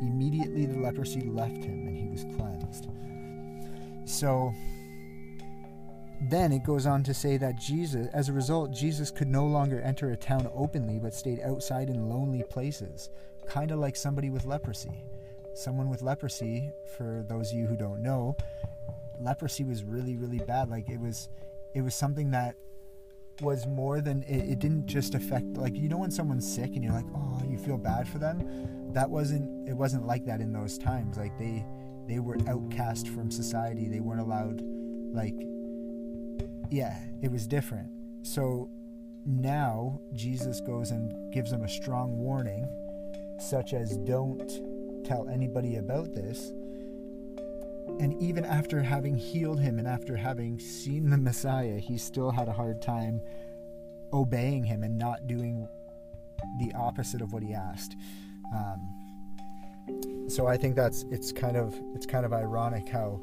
Immediately 0.00 0.66
the 0.66 0.78
leprosy 0.78 1.22
left 1.22 1.62
him 1.64 1.86
and 1.86 1.96
he 1.96 2.08
was 2.08 2.24
cleansed. 2.36 2.88
So 4.04 4.52
then 6.22 6.52
it 6.52 6.64
goes 6.64 6.86
on 6.86 7.02
to 7.04 7.14
say 7.14 7.36
that 7.38 7.58
Jesus, 7.58 8.08
as 8.12 8.28
a 8.28 8.32
result, 8.32 8.72
Jesus 8.72 9.10
could 9.10 9.28
no 9.28 9.46
longer 9.46 9.80
enter 9.80 10.10
a 10.10 10.16
town 10.16 10.50
openly 10.54 10.98
but 10.98 11.14
stayed 11.14 11.40
outside 11.40 11.88
in 11.88 12.10
lonely 12.10 12.42
places, 12.42 13.10
kind 13.46 13.70
of 13.70 13.78
like 13.78 13.96
somebody 13.96 14.30
with 14.30 14.44
leprosy. 14.44 15.04
Someone 15.54 15.88
with 15.88 16.02
leprosy, 16.02 16.70
for 16.96 17.24
those 17.28 17.52
of 17.52 17.58
you 17.58 17.66
who 17.66 17.76
don't 17.76 18.02
know, 18.02 18.36
leprosy 19.20 19.64
was 19.64 19.82
really, 19.82 20.16
really 20.16 20.38
bad. 20.38 20.68
Like 20.68 20.88
it 20.88 21.00
was 21.00 21.28
it 21.74 21.82
was 21.82 21.94
something 21.94 22.30
that 22.32 22.56
was 23.40 23.66
more 23.66 24.00
than 24.00 24.22
it, 24.24 24.52
it, 24.52 24.58
didn't 24.58 24.86
just 24.86 25.14
affect 25.14 25.56
like 25.56 25.76
you 25.76 25.88
know 25.88 25.98
when 25.98 26.10
someone's 26.10 26.50
sick 26.50 26.74
and 26.74 26.84
you're 26.84 26.92
like 26.92 27.06
oh 27.14 27.42
you 27.48 27.58
feel 27.58 27.78
bad 27.78 28.08
for 28.08 28.18
them? 28.18 28.92
That 28.92 29.08
wasn't 29.08 29.68
it 29.68 29.74
wasn't 29.74 30.06
like 30.06 30.24
that 30.26 30.40
in 30.40 30.52
those 30.52 30.78
times. 30.78 31.16
Like 31.16 31.36
they 31.38 31.64
they 32.08 32.18
were 32.18 32.36
outcast 32.48 33.08
from 33.08 33.30
society. 33.30 33.88
They 33.88 34.00
weren't 34.00 34.20
allowed 34.20 34.62
like 35.12 35.34
yeah 36.70 36.96
it 37.22 37.30
was 37.30 37.46
different. 37.46 37.88
So 38.22 38.70
now 39.26 40.00
jesus 40.14 40.60
goes 40.60 40.90
and 40.90 41.12
gives 41.32 41.50
them 41.50 41.62
a 41.62 41.68
strong 41.68 42.16
warning 42.16 42.66
such 43.38 43.74
as 43.74 43.98
don't 43.98 45.04
tell 45.04 45.28
anybody 45.28 45.76
about 45.76 46.14
this 46.14 46.52
and 48.00 48.20
even 48.20 48.46
after 48.46 48.82
having 48.82 49.14
healed 49.14 49.60
him 49.60 49.78
and 49.78 49.86
after 49.86 50.16
having 50.16 50.58
seen 50.58 51.10
the 51.10 51.18
Messiah, 51.18 51.78
he 51.78 51.98
still 51.98 52.30
had 52.30 52.48
a 52.48 52.52
hard 52.52 52.80
time 52.80 53.20
obeying 54.12 54.64
him 54.64 54.82
and 54.82 54.96
not 54.98 55.26
doing 55.26 55.68
the 56.58 56.72
opposite 56.74 57.20
of 57.20 57.34
what 57.34 57.42
he 57.42 57.52
asked. 57.52 57.96
Um, 58.54 60.26
so 60.28 60.46
I 60.46 60.56
think 60.56 60.76
that's 60.76 61.04
it's 61.10 61.30
kind 61.30 61.58
of 61.58 61.78
it's 61.94 62.06
kind 62.06 62.24
of 62.24 62.32
ironic 62.32 62.88
how 62.88 63.20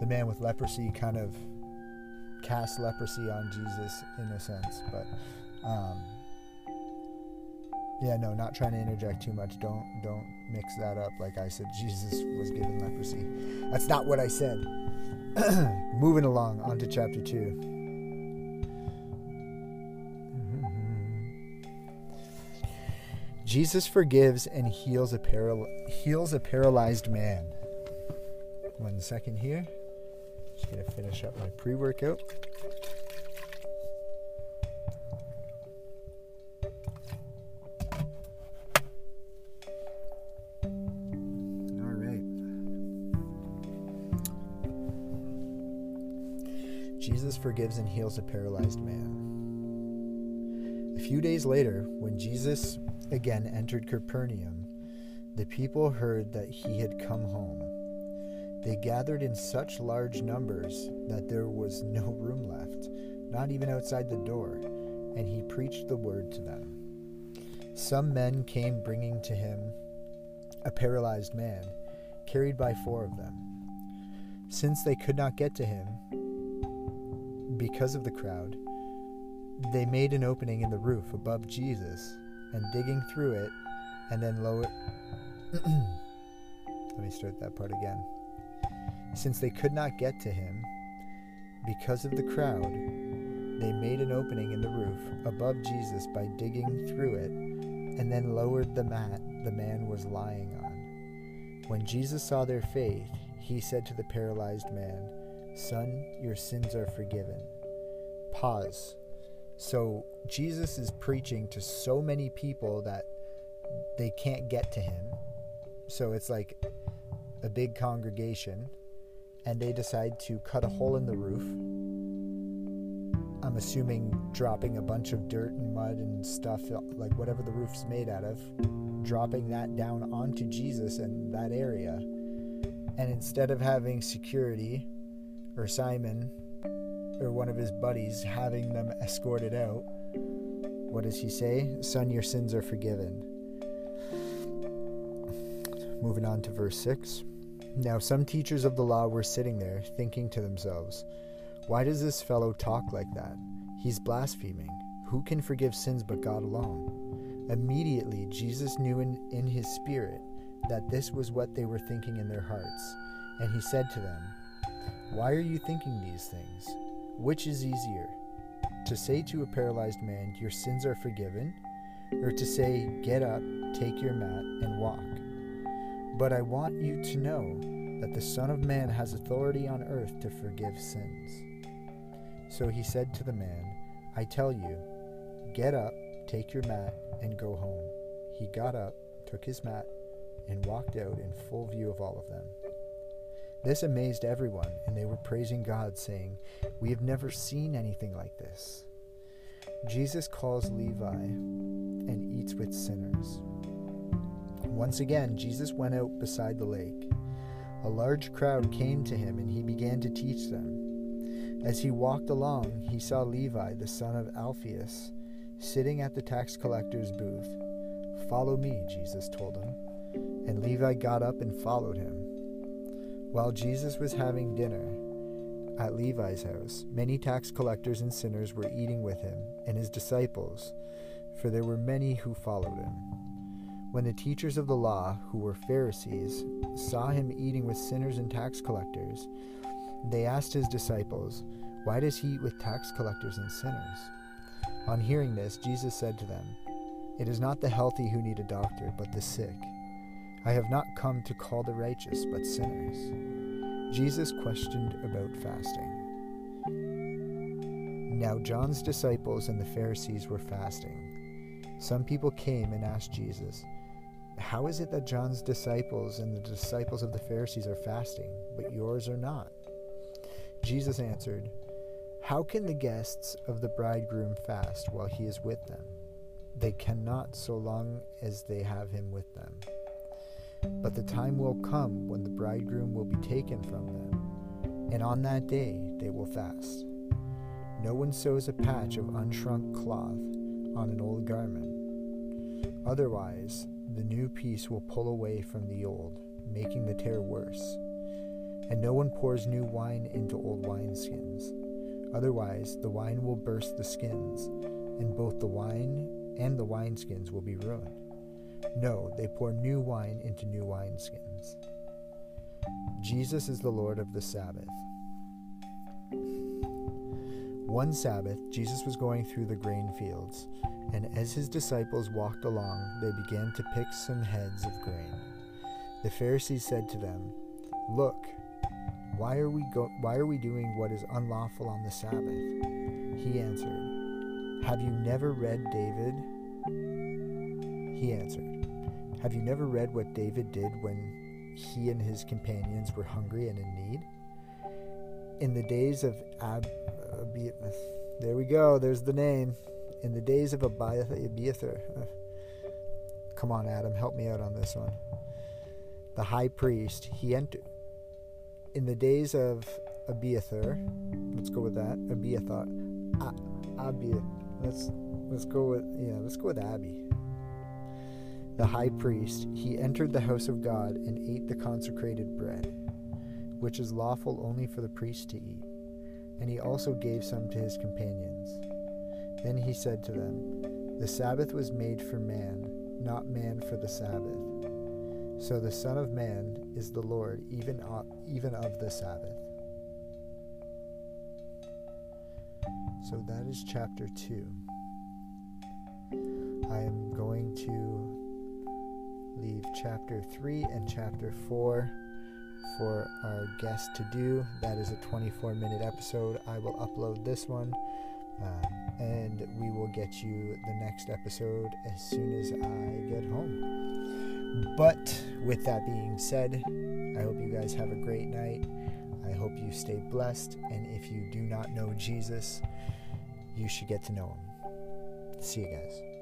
the 0.00 0.06
man 0.06 0.26
with 0.26 0.40
leprosy 0.40 0.90
kind 0.90 1.18
of 1.18 1.36
cast 2.42 2.80
leprosy 2.80 3.28
on 3.30 3.50
Jesus 3.52 4.02
in 4.18 4.24
a 4.24 4.40
sense, 4.40 4.82
but 4.90 5.06
um, 5.68 6.02
yeah, 8.00 8.16
no, 8.16 8.32
not 8.32 8.54
trying 8.54 8.72
to 8.72 8.78
interject 8.78 9.22
too 9.22 9.34
much. 9.34 9.58
Don't 9.60 9.84
don't 10.02 10.26
mix 10.54 10.76
that 10.76 10.96
up. 10.96 11.10
Like 11.18 11.36
I 11.36 11.48
said, 11.48 11.66
Jesus 11.78 12.22
was 12.38 12.50
given 12.50 12.78
leprosy. 12.78 13.26
That's 13.70 13.88
not 13.88 14.06
what 14.06 14.20
I 14.20 14.28
said. 14.28 14.64
Moving 15.98 16.24
along 16.24 16.60
on 16.60 16.78
to 16.78 16.86
chapter 16.86 17.20
two. 17.20 17.54
Jesus 23.44 23.86
forgives 23.86 24.46
and 24.46 24.68
heals 24.68 25.12
a 25.12 25.18
paral- 25.18 25.90
heals 25.90 26.32
a 26.32 26.40
paralyzed 26.40 27.08
man. 27.08 27.46
One 28.78 29.00
second 29.00 29.38
here. 29.38 29.66
Just 30.54 30.70
gonna 30.70 30.84
finish 30.84 31.24
up 31.24 31.36
my 31.38 31.48
pre-workout. 31.56 32.20
Jesus 32.20 32.53
forgives 47.54 47.78
and 47.78 47.88
heals 47.88 48.18
a 48.18 48.22
paralyzed 48.22 48.80
man. 48.80 49.14
A 50.98 51.00
few 51.00 51.20
days 51.20 51.46
later, 51.46 51.84
when 51.88 52.18
Jesus 52.18 52.80
again 53.12 53.48
entered 53.54 53.86
Capernaum, 53.86 54.66
the 55.36 55.46
people 55.46 55.88
heard 55.88 56.32
that 56.32 56.50
he 56.50 56.80
had 56.80 56.98
come 57.06 57.22
home. 57.22 57.60
They 58.64 58.74
gathered 58.74 59.22
in 59.22 59.36
such 59.36 59.78
large 59.78 60.20
numbers 60.20 60.88
that 61.06 61.28
there 61.28 61.46
was 61.46 61.84
no 61.84 62.16
room 62.18 62.48
left, 62.48 62.88
not 63.30 63.52
even 63.52 63.70
outside 63.70 64.10
the 64.10 64.16
door, 64.16 64.56
and 65.16 65.28
he 65.28 65.42
preached 65.42 65.86
the 65.86 65.96
word 65.96 66.32
to 66.32 66.40
them. 66.40 66.74
Some 67.76 68.12
men 68.12 68.42
came 68.42 68.82
bringing 68.82 69.22
to 69.22 69.34
him 69.36 69.60
a 70.64 70.72
paralyzed 70.72 71.36
man, 71.36 71.62
carried 72.26 72.56
by 72.56 72.74
four 72.84 73.04
of 73.04 73.16
them. 73.16 73.32
Since 74.48 74.82
they 74.82 74.96
could 74.96 75.16
not 75.16 75.36
get 75.36 75.54
to 75.54 75.64
him, 75.64 75.86
because 77.58 77.94
of 77.94 78.04
the 78.04 78.10
crowd, 78.10 78.56
they 79.72 79.84
made 79.86 80.12
an 80.12 80.24
opening 80.24 80.62
in 80.62 80.70
the 80.70 80.78
roof 80.78 81.12
above 81.12 81.46
Jesus, 81.46 82.16
and 82.52 82.64
digging 82.72 83.02
through 83.12 83.32
it, 83.32 83.50
and 84.10 84.22
then 84.22 84.42
lower. 84.42 84.66
Let 85.52 86.98
me 86.98 87.10
start 87.10 87.38
that 87.40 87.56
part 87.56 87.72
again. 87.72 88.04
Since 89.14 89.38
they 89.38 89.50
could 89.50 89.72
not 89.72 89.98
get 89.98 90.20
to 90.20 90.30
him, 90.30 90.64
because 91.66 92.04
of 92.04 92.16
the 92.16 92.22
crowd, 92.22 92.72
they 93.60 93.72
made 93.72 94.00
an 94.00 94.12
opening 94.12 94.52
in 94.52 94.60
the 94.60 94.68
roof 94.68 95.00
above 95.24 95.56
Jesus 95.62 96.06
by 96.14 96.26
digging 96.36 96.86
through 96.88 97.14
it, 97.14 97.30
and 97.30 98.12
then 98.12 98.34
lowered 98.34 98.74
the 98.74 98.84
mat 98.84 99.20
the 99.44 99.52
man 99.52 99.86
was 99.86 100.04
lying 100.04 100.52
on. 100.62 101.64
When 101.68 101.86
Jesus 101.86 102.22
saw 102.22 102.44
their 102.44 102.62
faith, 102.62 103.08
he 103.40 103.60
said 103.60 103.86
to 103.86 103.94
the 103.94 104.04
paralyzed 104.04 104.70
man, 104.72 105.08
Son, 105.54 106.04
your 106.20 106.34
sins 106.34 106.74
are 106.74 106.86
forgiven. 106.86 107.40
Pause. 108.32 108.96
So 109.56 110.04
Jesus 110.26 110.78
is 110.78 110.90
preaching 110.90 111.46
to 111.48 111.60
so 111.60 112.02
many 112.02 112.28
people 112.30 112.82
that 112.82 113.04
they 113.96 114.10
can't 114.18 114.48
get 114.48 114.72
to 114.72 114.80
him. 114.80 115.06
So 115.86 116.12
it's 116.12 116.28
like 116.28 116.60
a 117.44 117.48
big 117.48 117.76
congregation, 117.76 118.68
and 119.46 119.60
they 119.60 119.72
decide 119.72 120.18
to 120.20 120.38
cut 120.40 120.64
a 120.64 120.68
hole 120.68 120.96
in 120.96 121.06
the 121.06 121.16
roof. 121.16 121.44
I'm 123.44 123.56
assuming 123.56 124.10
dropping 124.32 124.78
a 124.78 124.82
bunch 124.82 125.12
of 125.12 125.28
dirt 125.28 125.52
and 125.52 125.72
mud 125.72 125.98
and 125.98 126.26
stuff, 126.26 126.62
like 126.96 127.16
whatever 127.16 127.42
the 127.42 127.52
roof's 127.52 127.84
made 127.88 128.08
out 128.08 128.24
of, 128.24 128.40
dropping 129.04 129.48
that 129.48 129.76
down 129.76 130.12
onto 130.12 130.44
Jesus 130.48 130.98
and 130.98 131.32
that 131.32 131.52
area. 131.52 131.92
And 132.96 133.12
instead 133.12 133.50
of 133.50 133.60
having 133.60 134.00
security 134.00 134.88
or 135.56 135.66
Simon 135.66 136.30
or 137.20 137.30
one 137.30 137.48
of 137.48 137.56
his 137.56 137.70
buddies 137.70 138.22
having 138.22 138.72
them 138.72 138.90
escorted 139.02 139.54
out, 139.54 139.82
what 140.14 141.04
does 141.04 141.18
he 141.18 141.28
say? 141.28 141.76
Son, 141.80 142.10
your 142.10 142.22
sins 142.22 142.54
are 142.54 142.62
forgiven. 142.62 143.22
Moving 146.02 146.24
on 146.24 146.42
to 146.42 146.50
verse 146.50 146.76
6. 146.78 147.24
Now, 147.76 147.98
some 147.98 148.24
teachers 148.24 148.64
of 148.64 148.76
the 148.76 148.84
law 148.84 149.08
were 149.08 149.22
sitting 149.22 149.58
there, 149.58 149.82
thinking 149.96 150.30
to 150.30 150.40
themselves, 150.40 151.04
Why 151.66 151.82
does 151.82 152.02
this 152.02 152.22
fellow 152.22 152.52
talk 152.52 152.92
like 152.92 153.12
that? 153.14 153.36
He's 153.82 153.98
blaspheming. 153.98 154.70
Who 155.08 155.22
can 155.24 155.40
forgive 155.40 155.74
sins 155.74 156.02
but 156.02 156.20
God 156.20 156.42
alone? 156.42 157.46
Immediately, 157.50 158.26
Jesus 158.30 158.78
knew 158.78 159.00
in, 159.00 159.18
in 159.32 159.46
his 159.46 159.66
spirit 159.74 160.20
that 160.68 160.88
this 160.90 161.10
was 161.10 161.30
what 161.30 161.54
they 161.54 161.64
were 161.64 161.78
thinking 161.78 162.16
in 162.16 162.28
their 162.28 162.40
hearts. 162.40 162.94
And 163.40 163.52
he 163.52 163.60
said 163.60 163.90
to 163.90 164.00
them, 164.00 164.22
Why 165.10 165.30
are 165.32 165.40
you 165.40 165.58
thinking 165.58 166.00
these 166.00 166.26
things? 166.26 166.68
Which 167.18 167.46
is 167.46 167.64
easier? 167.64 168.08
To 168.86 168.96
say 168.96 169.22
to 169.22 169.42
a 169.42 169.46
paralyzed 169.46 170.02
man, 170.02 170.34
Your 170.40 170.50
sins 170.50 170.84
are 170.84 170.96
forgiven, 170.96 171.54
or 172.22 172.32
to 172.32 172.46
say, 172.46 172.88
Get 173.02 173.22
up, 173.22 173.42
take 173.74 174.00
your 174.02 174.12
mat, 174.12 174.44
and 174.62 174.80
walk? 174.80 175.00
But 176.18 176.32
I 176.32 176.42
want 176.42 176.74
you 176.74 177.02
to 177.02 177.16
know 177.16 178.00
that 178.00 178.14
the 178.14 178.20
Son 178.20 178.50
of 178.50 178.64
Man 178.64 178.88
has 178.88 179.14
authority 179.14 179.66
on 179.66 179.82
earth 179.84 180.20
to 180.20 180.30
forgive 180.30 180.78
sins. 180.78 181.42
So 182.48 182.68
he 182.68 182.82
said 182.82 183.14
to 183.14 183.24
the 183.24 183.32
man, 183.32 183.64
I 184.16 184.24
tell 184.24 184.52
you, 184.52 184.76
get 185.54 185.74
up, 185.74 185.92
take 186.26 186.52
your 186.52 186.62
mat, 186.64 186.94
and 187.22 187.36
go 187.36 187.56
home. 187.56 187.84
He 188.38 188.46
got 188.46 188.74
up, 188.74 188.94
took 189.26 189.44
his 189.44 189.64
mat, 189.64 189.86
and 190.48 190.64
walked 190.66 190.96
out 190.96 191.18
in 191.18 191.32
full 191.48 191.66
view 191.66 191.90
of 191.90 192.00
all 192.00 192.18
of 192.18 192.28
them. 192.28 192.44
This 193.64 193.82
amazed 193.82 194.26
everyone, 194.26 194.70
and 194.86 194.94
they 194.94 195.06
were 195.06 195.16
praising 195.16 195.62
God, 195.62 195.96
saying, 195.96 196.36
We 196.82 196.90
have 196.90 197.00
never 197.00 197.30
seen 197.30 197.74
anything 197.74 198.14
like 198.14 198.36
this. 198.36 198.84
Jesus 199.88 200.28
calls 200.28 200.70
Levi 200.70 201.14
and 201.14 202.22
eats 202.38 202.52
with 202.52 202.74
sinners. 202.74 203.40
Once 204.66 205.00
again, 205.00 205.38
Jesus 205.38 205.72
went 205.72 205.94
out 205.94 206.18
beside 206.18 206.58
the 206.58 206.64
lake. 206.66 207.10
A 207.84 207.88
large 207.88 208.34
crowd 208.34 208.70
came 208.70 209.02
to 209.04 209.16
him, 209.16 209.38
and 209.38 209.50
he 209.50 209.62
began 209.62 209.98
to 210.02 210.10
teach 210.10 210.50
them. 210.50 211.62
As 211.64 211.80
he 211.80 211.90
walked 211.90 212.28
along, 212.28 212.86
he 212.90 212.98
saw 212.98 213.22
Levi, 213.22 213.72
the 213.74 213.86
son 213.86 214.14
of 214.14 214.28
Alphaeus, 214.36 215.12
sitting 215.58 216.02
at 216.02 216.14
the 216.14 216.20
tax 216.20 216.58
collector's 216.58 217.10
booth. 217.12 217.48
Follow 218.28 218.58
me, 218.58 218.84
Jesus 218.90 219.30
told 219.30 219.56
him. 219.56 219.74
And 220.46 220.62
Levi 220.62 220.92
got 220.94 221.22
up 221.22 221.40
and 221.40 221.54
followed 221.62 221.96
him. 221.96 222.23
While 223.34 223.50
Jesus 223.50 223.98
was 223.98 224.12
having 224.12 224.54
dinner 224.54 224.94
at 225.84 225.96
Levi's 225.96 226.44
house, 226.44 226.84
many 226.92 227.18
tax 227.18 227.50
collectors 227.50 228.00
and 228.00 228.14
sinners 228.14 228.54
were 228.54 228.70
eating 228.72 229.02
with 229.02 229.20
him 229.22 229.36
and 229.66 229.76
his 229.76 229.90
disciples, 229.90 230.72
for 231.42 231.50
there 231.50 231.64
were 231.64 231.76
many 231.76 232.14
who 232.14 232.32
followed 232.32 232.76
him. 232.76 232.92
When 233.90 234.04
the 234.04 234.12
teachers 234.12 234.56
of 234.56 234.68
the 234.68 234.76
law, 234.76 235.18
who 235.32 235.38
were 235.38 235.56
Pharisees, 235.66 236.44
saw 236.76 237.08
him 237.08 237.34
eating 237.36 237.66
with 237.66 237.76
sinners 237.76 238.18
and 238.18 238.30
tax 238.30 238.60
collectors, 238.60 239.26
they 240.12 240.26
asked 240.26 240.52
his 240.52 240.68
disciples, 240.68 241.42
Why 241.82 241.98
does 241.98 242.16
he 242.16 242.34
eat 242.34 242.40
with 242.40 242.60
tax 242.60 242.92
collectors 242.92 243.38
and 243.38 243.50
sinners? 243.50 243.98
On 244.86 245.00
hearing 245.00 245.34
this, 245.34 245.56
Jesus 245.56 245.96
said 245.96 246.20
to 246.20 246.24
them, 246.24 246.46
It 247.18 247.28
is 247.28 247.40
not 247.40 247.60
the 247.60 247.68
healthy 247.68 248.08
who 248.08 248.22
need 248.22 248.38
a 248.38 248.44
doctor, 248.44 248.94
but 248.96 249.10
the 249.10 249.20
sick. 249.20 249.56
I 250.44 250.52
have 250.52 250.70
not 250.70 250.84
come 250.96 251.22
to 251.22 251.34
call 251.34 251.62
the 251.62 251.72
righteous, 251.72 252.24
but 252.26 252.44
sinners. 252.44 253.10
Jesus 253.94 254.32
questioned 254.42 254.94
about 255.04 255.34
fasting. 255.42 255.90
Now 258.18 258.38
John's 258.38 258.82
disciples 258.82 259.48
and 259.48 259.60
the 259.60 259.74
Pharisees 259.74 260.28
were 260.28 260.38
fasting. 260.38 261.66
Some 261.78 262.04
people 262.04 262.30
came 262.32 262.72
and 262.72 262.84
asked 262.84 263.12
Jesus, 263.12 263.64
how 264.38 264.66
is 264.66 264.80
it 264.80 264.90
that 264.90 265.06
John's 265.06 265.42
disciples 265.42 266.18
and 266.18 266.36
the 266.36 266.40
disciples 266.40 267.02
of 267.02 267.12
the 267.12 267.18
Pharisees 267.18 267.66
are 267.66 267.76
fasting, 267.76 268.30
but 268.56 268.72
yours 268.72 269.08
are 269.08 269.16
not? 269.16 269.48
Jesus 270.62 270.98
answered, 270.98 271.50
How 272.22 272.42
can 272.42 272.66
the 272.66 272.74
guests 272.74 273.36
of 273.46 273.60
the 273.60 273.68
bridegroom 273.68 274.34
fast 274.46 274.92
while 274.92 275.06
he 275.06 275.24
is 275.24 275.40
with 275.44 275.64
them? 275.66 275.84
They 276.56 276.72
cannot 276.72 277.36
so 277.36 277.56
long 277.56 278.00
as 278.22 278.44
they 278.44 278.62
have 278.62 278.90
him 278.90 279.10
with 279.10 279.32
them. 279.34 279.52
But 280.82 280.94
the 280.94 281.02
time 281.02 281.38
will 281.38 281.54
come 281.56 282.08
when 282.08 282.22
the 282.22 282.30
bridegroom 282.30 282.94
will 282.94 283.04
be 283.04 283.16
taken 283.26 283.62
from 283.62 283.86
them, 283.86 284.90
and 284.92 285.02
on 285.02 285.22
that 285.22 285.46
day 285.46 285.80
they 285.98 286.10
will 286.10 286.26
fast. 286.26 286.84
No 287.82 287.94
one 287.94 288.12
sews 288.12 288.48
a 288.48 288.52
patch 288.52 288.96
of 288.96 289.06
unshrunk 289.06 289.74
cloth 289.74 290.18
on 290.76 290.90
an 290.90 291.00
old 291.00 291.26
garment. 291.26 292.66
Otherwise, 292.86 293.66
the 293.94 294.04
new 294.04 294.28
piece 294.28 294.70
will 294.70 294.80
pull 294.82 295.08
away 295.08 295.42
from 295.42 295.68
the 295.68 295.84
old, 295.84 296.20
making 296.50 296.86
the 296.86 296.94
tear 296.94 297.20
worse. 297.20 297.76
And 298.70 298.80
no 298.80 298.92
one 298.92 299.10
pours 299.10 299.46
new 299.46 299.64
wine 299.64 300.08
into 300.14 300.36
old 300.36 300.64
wineskins. 300.64 301.52
Otherwise, 302.14 302.76
the 302.80 302.90
wine 302.90 303.22
will 303.22 303.36
burst 303.36 303.76
the 303.76 303.84
skins, 303.84 304.46
and 305.00 305.16
both 305.16 305.40
the 305.40 305.46
wine 305.46 306.36
and 306.38 306.58
the 306.58 306.66
wineskins 306.66 307.30
will 307.30 307.42
be 307.42 307.56
ruined. 307.56 308.03
No, 308.76 309.10
they 309.16 309.28
pour 309.28 309.52
new 309.52 309.80
wine 309.80 310.20
into 310.24 310.46
new 310.46 310.62
wineskins. 310.62 311.56
Jesus 313.00 313.48
is 313.48 313.60
the 313.60 313.70
Lord 313.70 313.98
of 313.98 314.12
the 314.12 314.22
Sabbath. 314.22 314.68
One 317.66 317.92
Sabbath, 317.92 318.38
Jesus 318.50 318.84
was 318.84 318.96
going 318.96 319.24
through 319.24 319.46
the 319.46 319.56
grain 319.56 319.92
fields 319.98 320.46
and 320.92 321.08
as 321.18 321.32
his 321.32 321.48
disciples 321.48 322.10
walked 322.10 322.44
along, 322.44 323.00
they 323.00 323.10
began 323.22 323.52
to 323.56 323.64
pick 323.74 323.92
some 323.92 324.22
heads 324.22 324.64
of 324.64 324.80
grain. 324.82 325.12
The 326.04 326.10
Pharisees 326.10 326.64
said 326.64 326.88
to 326.90 326.98
them, 326.98 327.32
Look, 327.90 328.26
why 329.16 329.38
are 329.38 329.50
we 329.50 329.64
go- 329.72 329.90
why 330.00 330.16
are 330.16 330.26
we 330.26 330.38
doing 330.38 330.76
what 330.78 330.92
is 330.92 331.04
unlawful 331.12 331.68
on 331.68 331.82
the 331.82 331.90
Sabbath? 331.90 332.22
He 333.24 333.40
answered, 333.40 334.64
Have 334.64 334.80
you 334.80 334.90
never 334.90 335.32
read 335.32 335.64
David? 335.72 336.14
He 337.94 338.12
answered, 338.12 338.66
Have 339.22 339.34
you 339.34 339.40
never 339.40 339.66
read 339.66 339.92
what 339.94 340.14
David 340.14 340.52
did 340.52 340.70
when 340.82 341.54
he 341.56 341.90
and 341.90 342.00
his 342.00 342.24
companions 342.24 342.94
were 342.96 343.04
hungry 343.04 343.48
and 343.48 343.58
in 343.58 343.74
need? 343.74 344.00
In 345.40 345.54
the 345.54 345.62
days 345.62 346.04
of 346.04 346.14
Ab, 346.40 346.66
Ab- 347.12 347.74
there 348.20 348.36
we 348.36 348.44
go, 348.44 348.78
there's 348.78 349.02
the 349.02 349.12
name 349.12 349.56
in 350.02 350.12
the 350.12 350.20
days 350.20 350.52
of 350.52 350.62
Abiathar. 350.62 351.80
Uh, 351.96 352.04
come 353.34 353.50
on, 353.50 353.66
Adam, 353.66 353.94
help 353.94 354.14
me 354.14 354.28
out 354.28 354.40
on 354.40 354.54
this 354.54 354.76
one. 354.76 354.92
The 356.14 356.22
high 356.24 356.48
priest, 356.48 357.08
he 357.12 357.34
entered. 357.34 357.64
In 358.74 358.86
the 358.86 358.94
days 358.94 359.34
of 359.34 359.64
Abiathar, 360.08 360.78
let's 361.34 361.48
go 361.48 361.60
with 361.60 361.74
that. 361.74 361.98
Abiathar, 362.10 362.66
Abi. 363.78 364.14
Let's 364.60 364.90
let's 365.30 365.44
go 365.44 365.64
with 365.64 365.84
yeah. 365.98 366.14
Let's 366.20 366.36
go 366.36 366.48
with 366.48 366.58
Abby. 366.58 367.13
The 368.56 368.66
high 368.66 368.90
priest, 368.90 369.48
he 369.52 369.78
entered 369.78 370.12
the 370.12 370.20
house 370.20 370.46
of 370.46 370.62
God 370.62 370.94
and 370.94 371.28
ate 371.28 371.48
the 371.48 371.56
consecrated 371.56 372.38
bread, 372.38 372.72
which 373.58 373.80
is 373.80 373.92
lawful 373.92 374.40
only 374.44 374.68
for 374.68 374.80
the 374.80 374.88
priest 374.88 375.28
to 375.30 375.38
eat, 375.38 375.64
and 376.40 376.48
he 376.48 376.60
also 376.60 376.94
gave 376.94 377.24
some 377.24 377.48
to 377.50 377.58
his 377.58 377.76
companions. 377.76 378.48
Then 379.42 379.56
he 379.56 379.74
said 379.74 380.04
to 380.04 380.12
them, 380.12 380.98
The 381.00 381.08
Sabbath 381.08 381.52
was 381.52 381.72
made 381.72 382.00
for 382.00 382.20
man, 382.20 382.64
not 383.00 383.26
man 383.26 383.60
for 383.68 383.76
the 383.76 383.88
Sabbath. 383.88 384.38
So 385.42 385.58
the 385.58 385.72
Son 385.72 385.98
of 385.98 386.12
Man 386.12 386.72
is 386.76 386.92
the 386.92 387.02
Lord 387.02 387.42
even 387.50 387.80
of, 387.80 388.06
even 388.24 388.54
of 388.54 388.78
the 388.78 388.88
Sabbath. 388.88 389.36
So 393.10 393.22
that 393.26 393.46
is 393.48 393.64
chapter 393.64 394.06
2. 394.16 394.46
I 396.70 396.78
am 396.78 397.12
going 397.12 397.54
to 397.56 398.23
leave 399.36 399.64
chapter 399.74 400.22
3 400.22 400.62
and 400.72 400.88
chapter 400.88 401.32
4 401.48 401.90
for 402.78 403.10
our 403.24 403.46
guest 403.60 403.94
to 403.96 404.06
do. 404.12 404.44
That 404.60 404.78
is 404.78 404.90
a 404.90 404.96
24 404.96 405.54
minute 405.54 405.82
episode. 405.82 406.40
I 406.46 406.58
will 406.58 406.74
upload 406.74 407.24
this 407.24 407.48
one. 407.48 407.74
Uh, 408.42 408.66
and 408.98 409.46
we 409.60 409.70
will 409.70 409.86
get 409.94 410.22
you 410.22 410.56
the 410.66 410.74
next 410.84 411.08
episode 411.08 411.70
as 411.92 412.02
soon 412.02 412.40
as 412.40 412.52
I 412.52 413.14
get 413.14 413.30
home. 413.30 414.74
But 414.76 415.22
with 415.42 415.64
that 415.64 415.86
being 415.86 416.18
said, 416.18 416.62
I 417.16 417.22
hope 417.22 417.36
you 417.40 417.52
guys 417.52 417.74
have 417.74 417.90
a 417.90 417.96
great 417.96 418.26
night. 418.26 418.64
I 419.26 419.32
hope 419.32 419.52
you 419.56 419.72
stay 419.72 420.02
blessed. 420.10 420.56
And 420.70 420.86
if 420.96 421.10
you 421.10 421.28
do 421.32 421.40
not 421.40 421.70
know 421.70 421.92
Jesus, 421.96 422.60
you 423.56 423.68
should 423.68 423.88
get 423.88 424.02
to 424.04 424.12
know 424.12 424.36
him. 424.36 425.40
See 425.40 425.60
you 425.60 425.66
guys. 425.68 426.13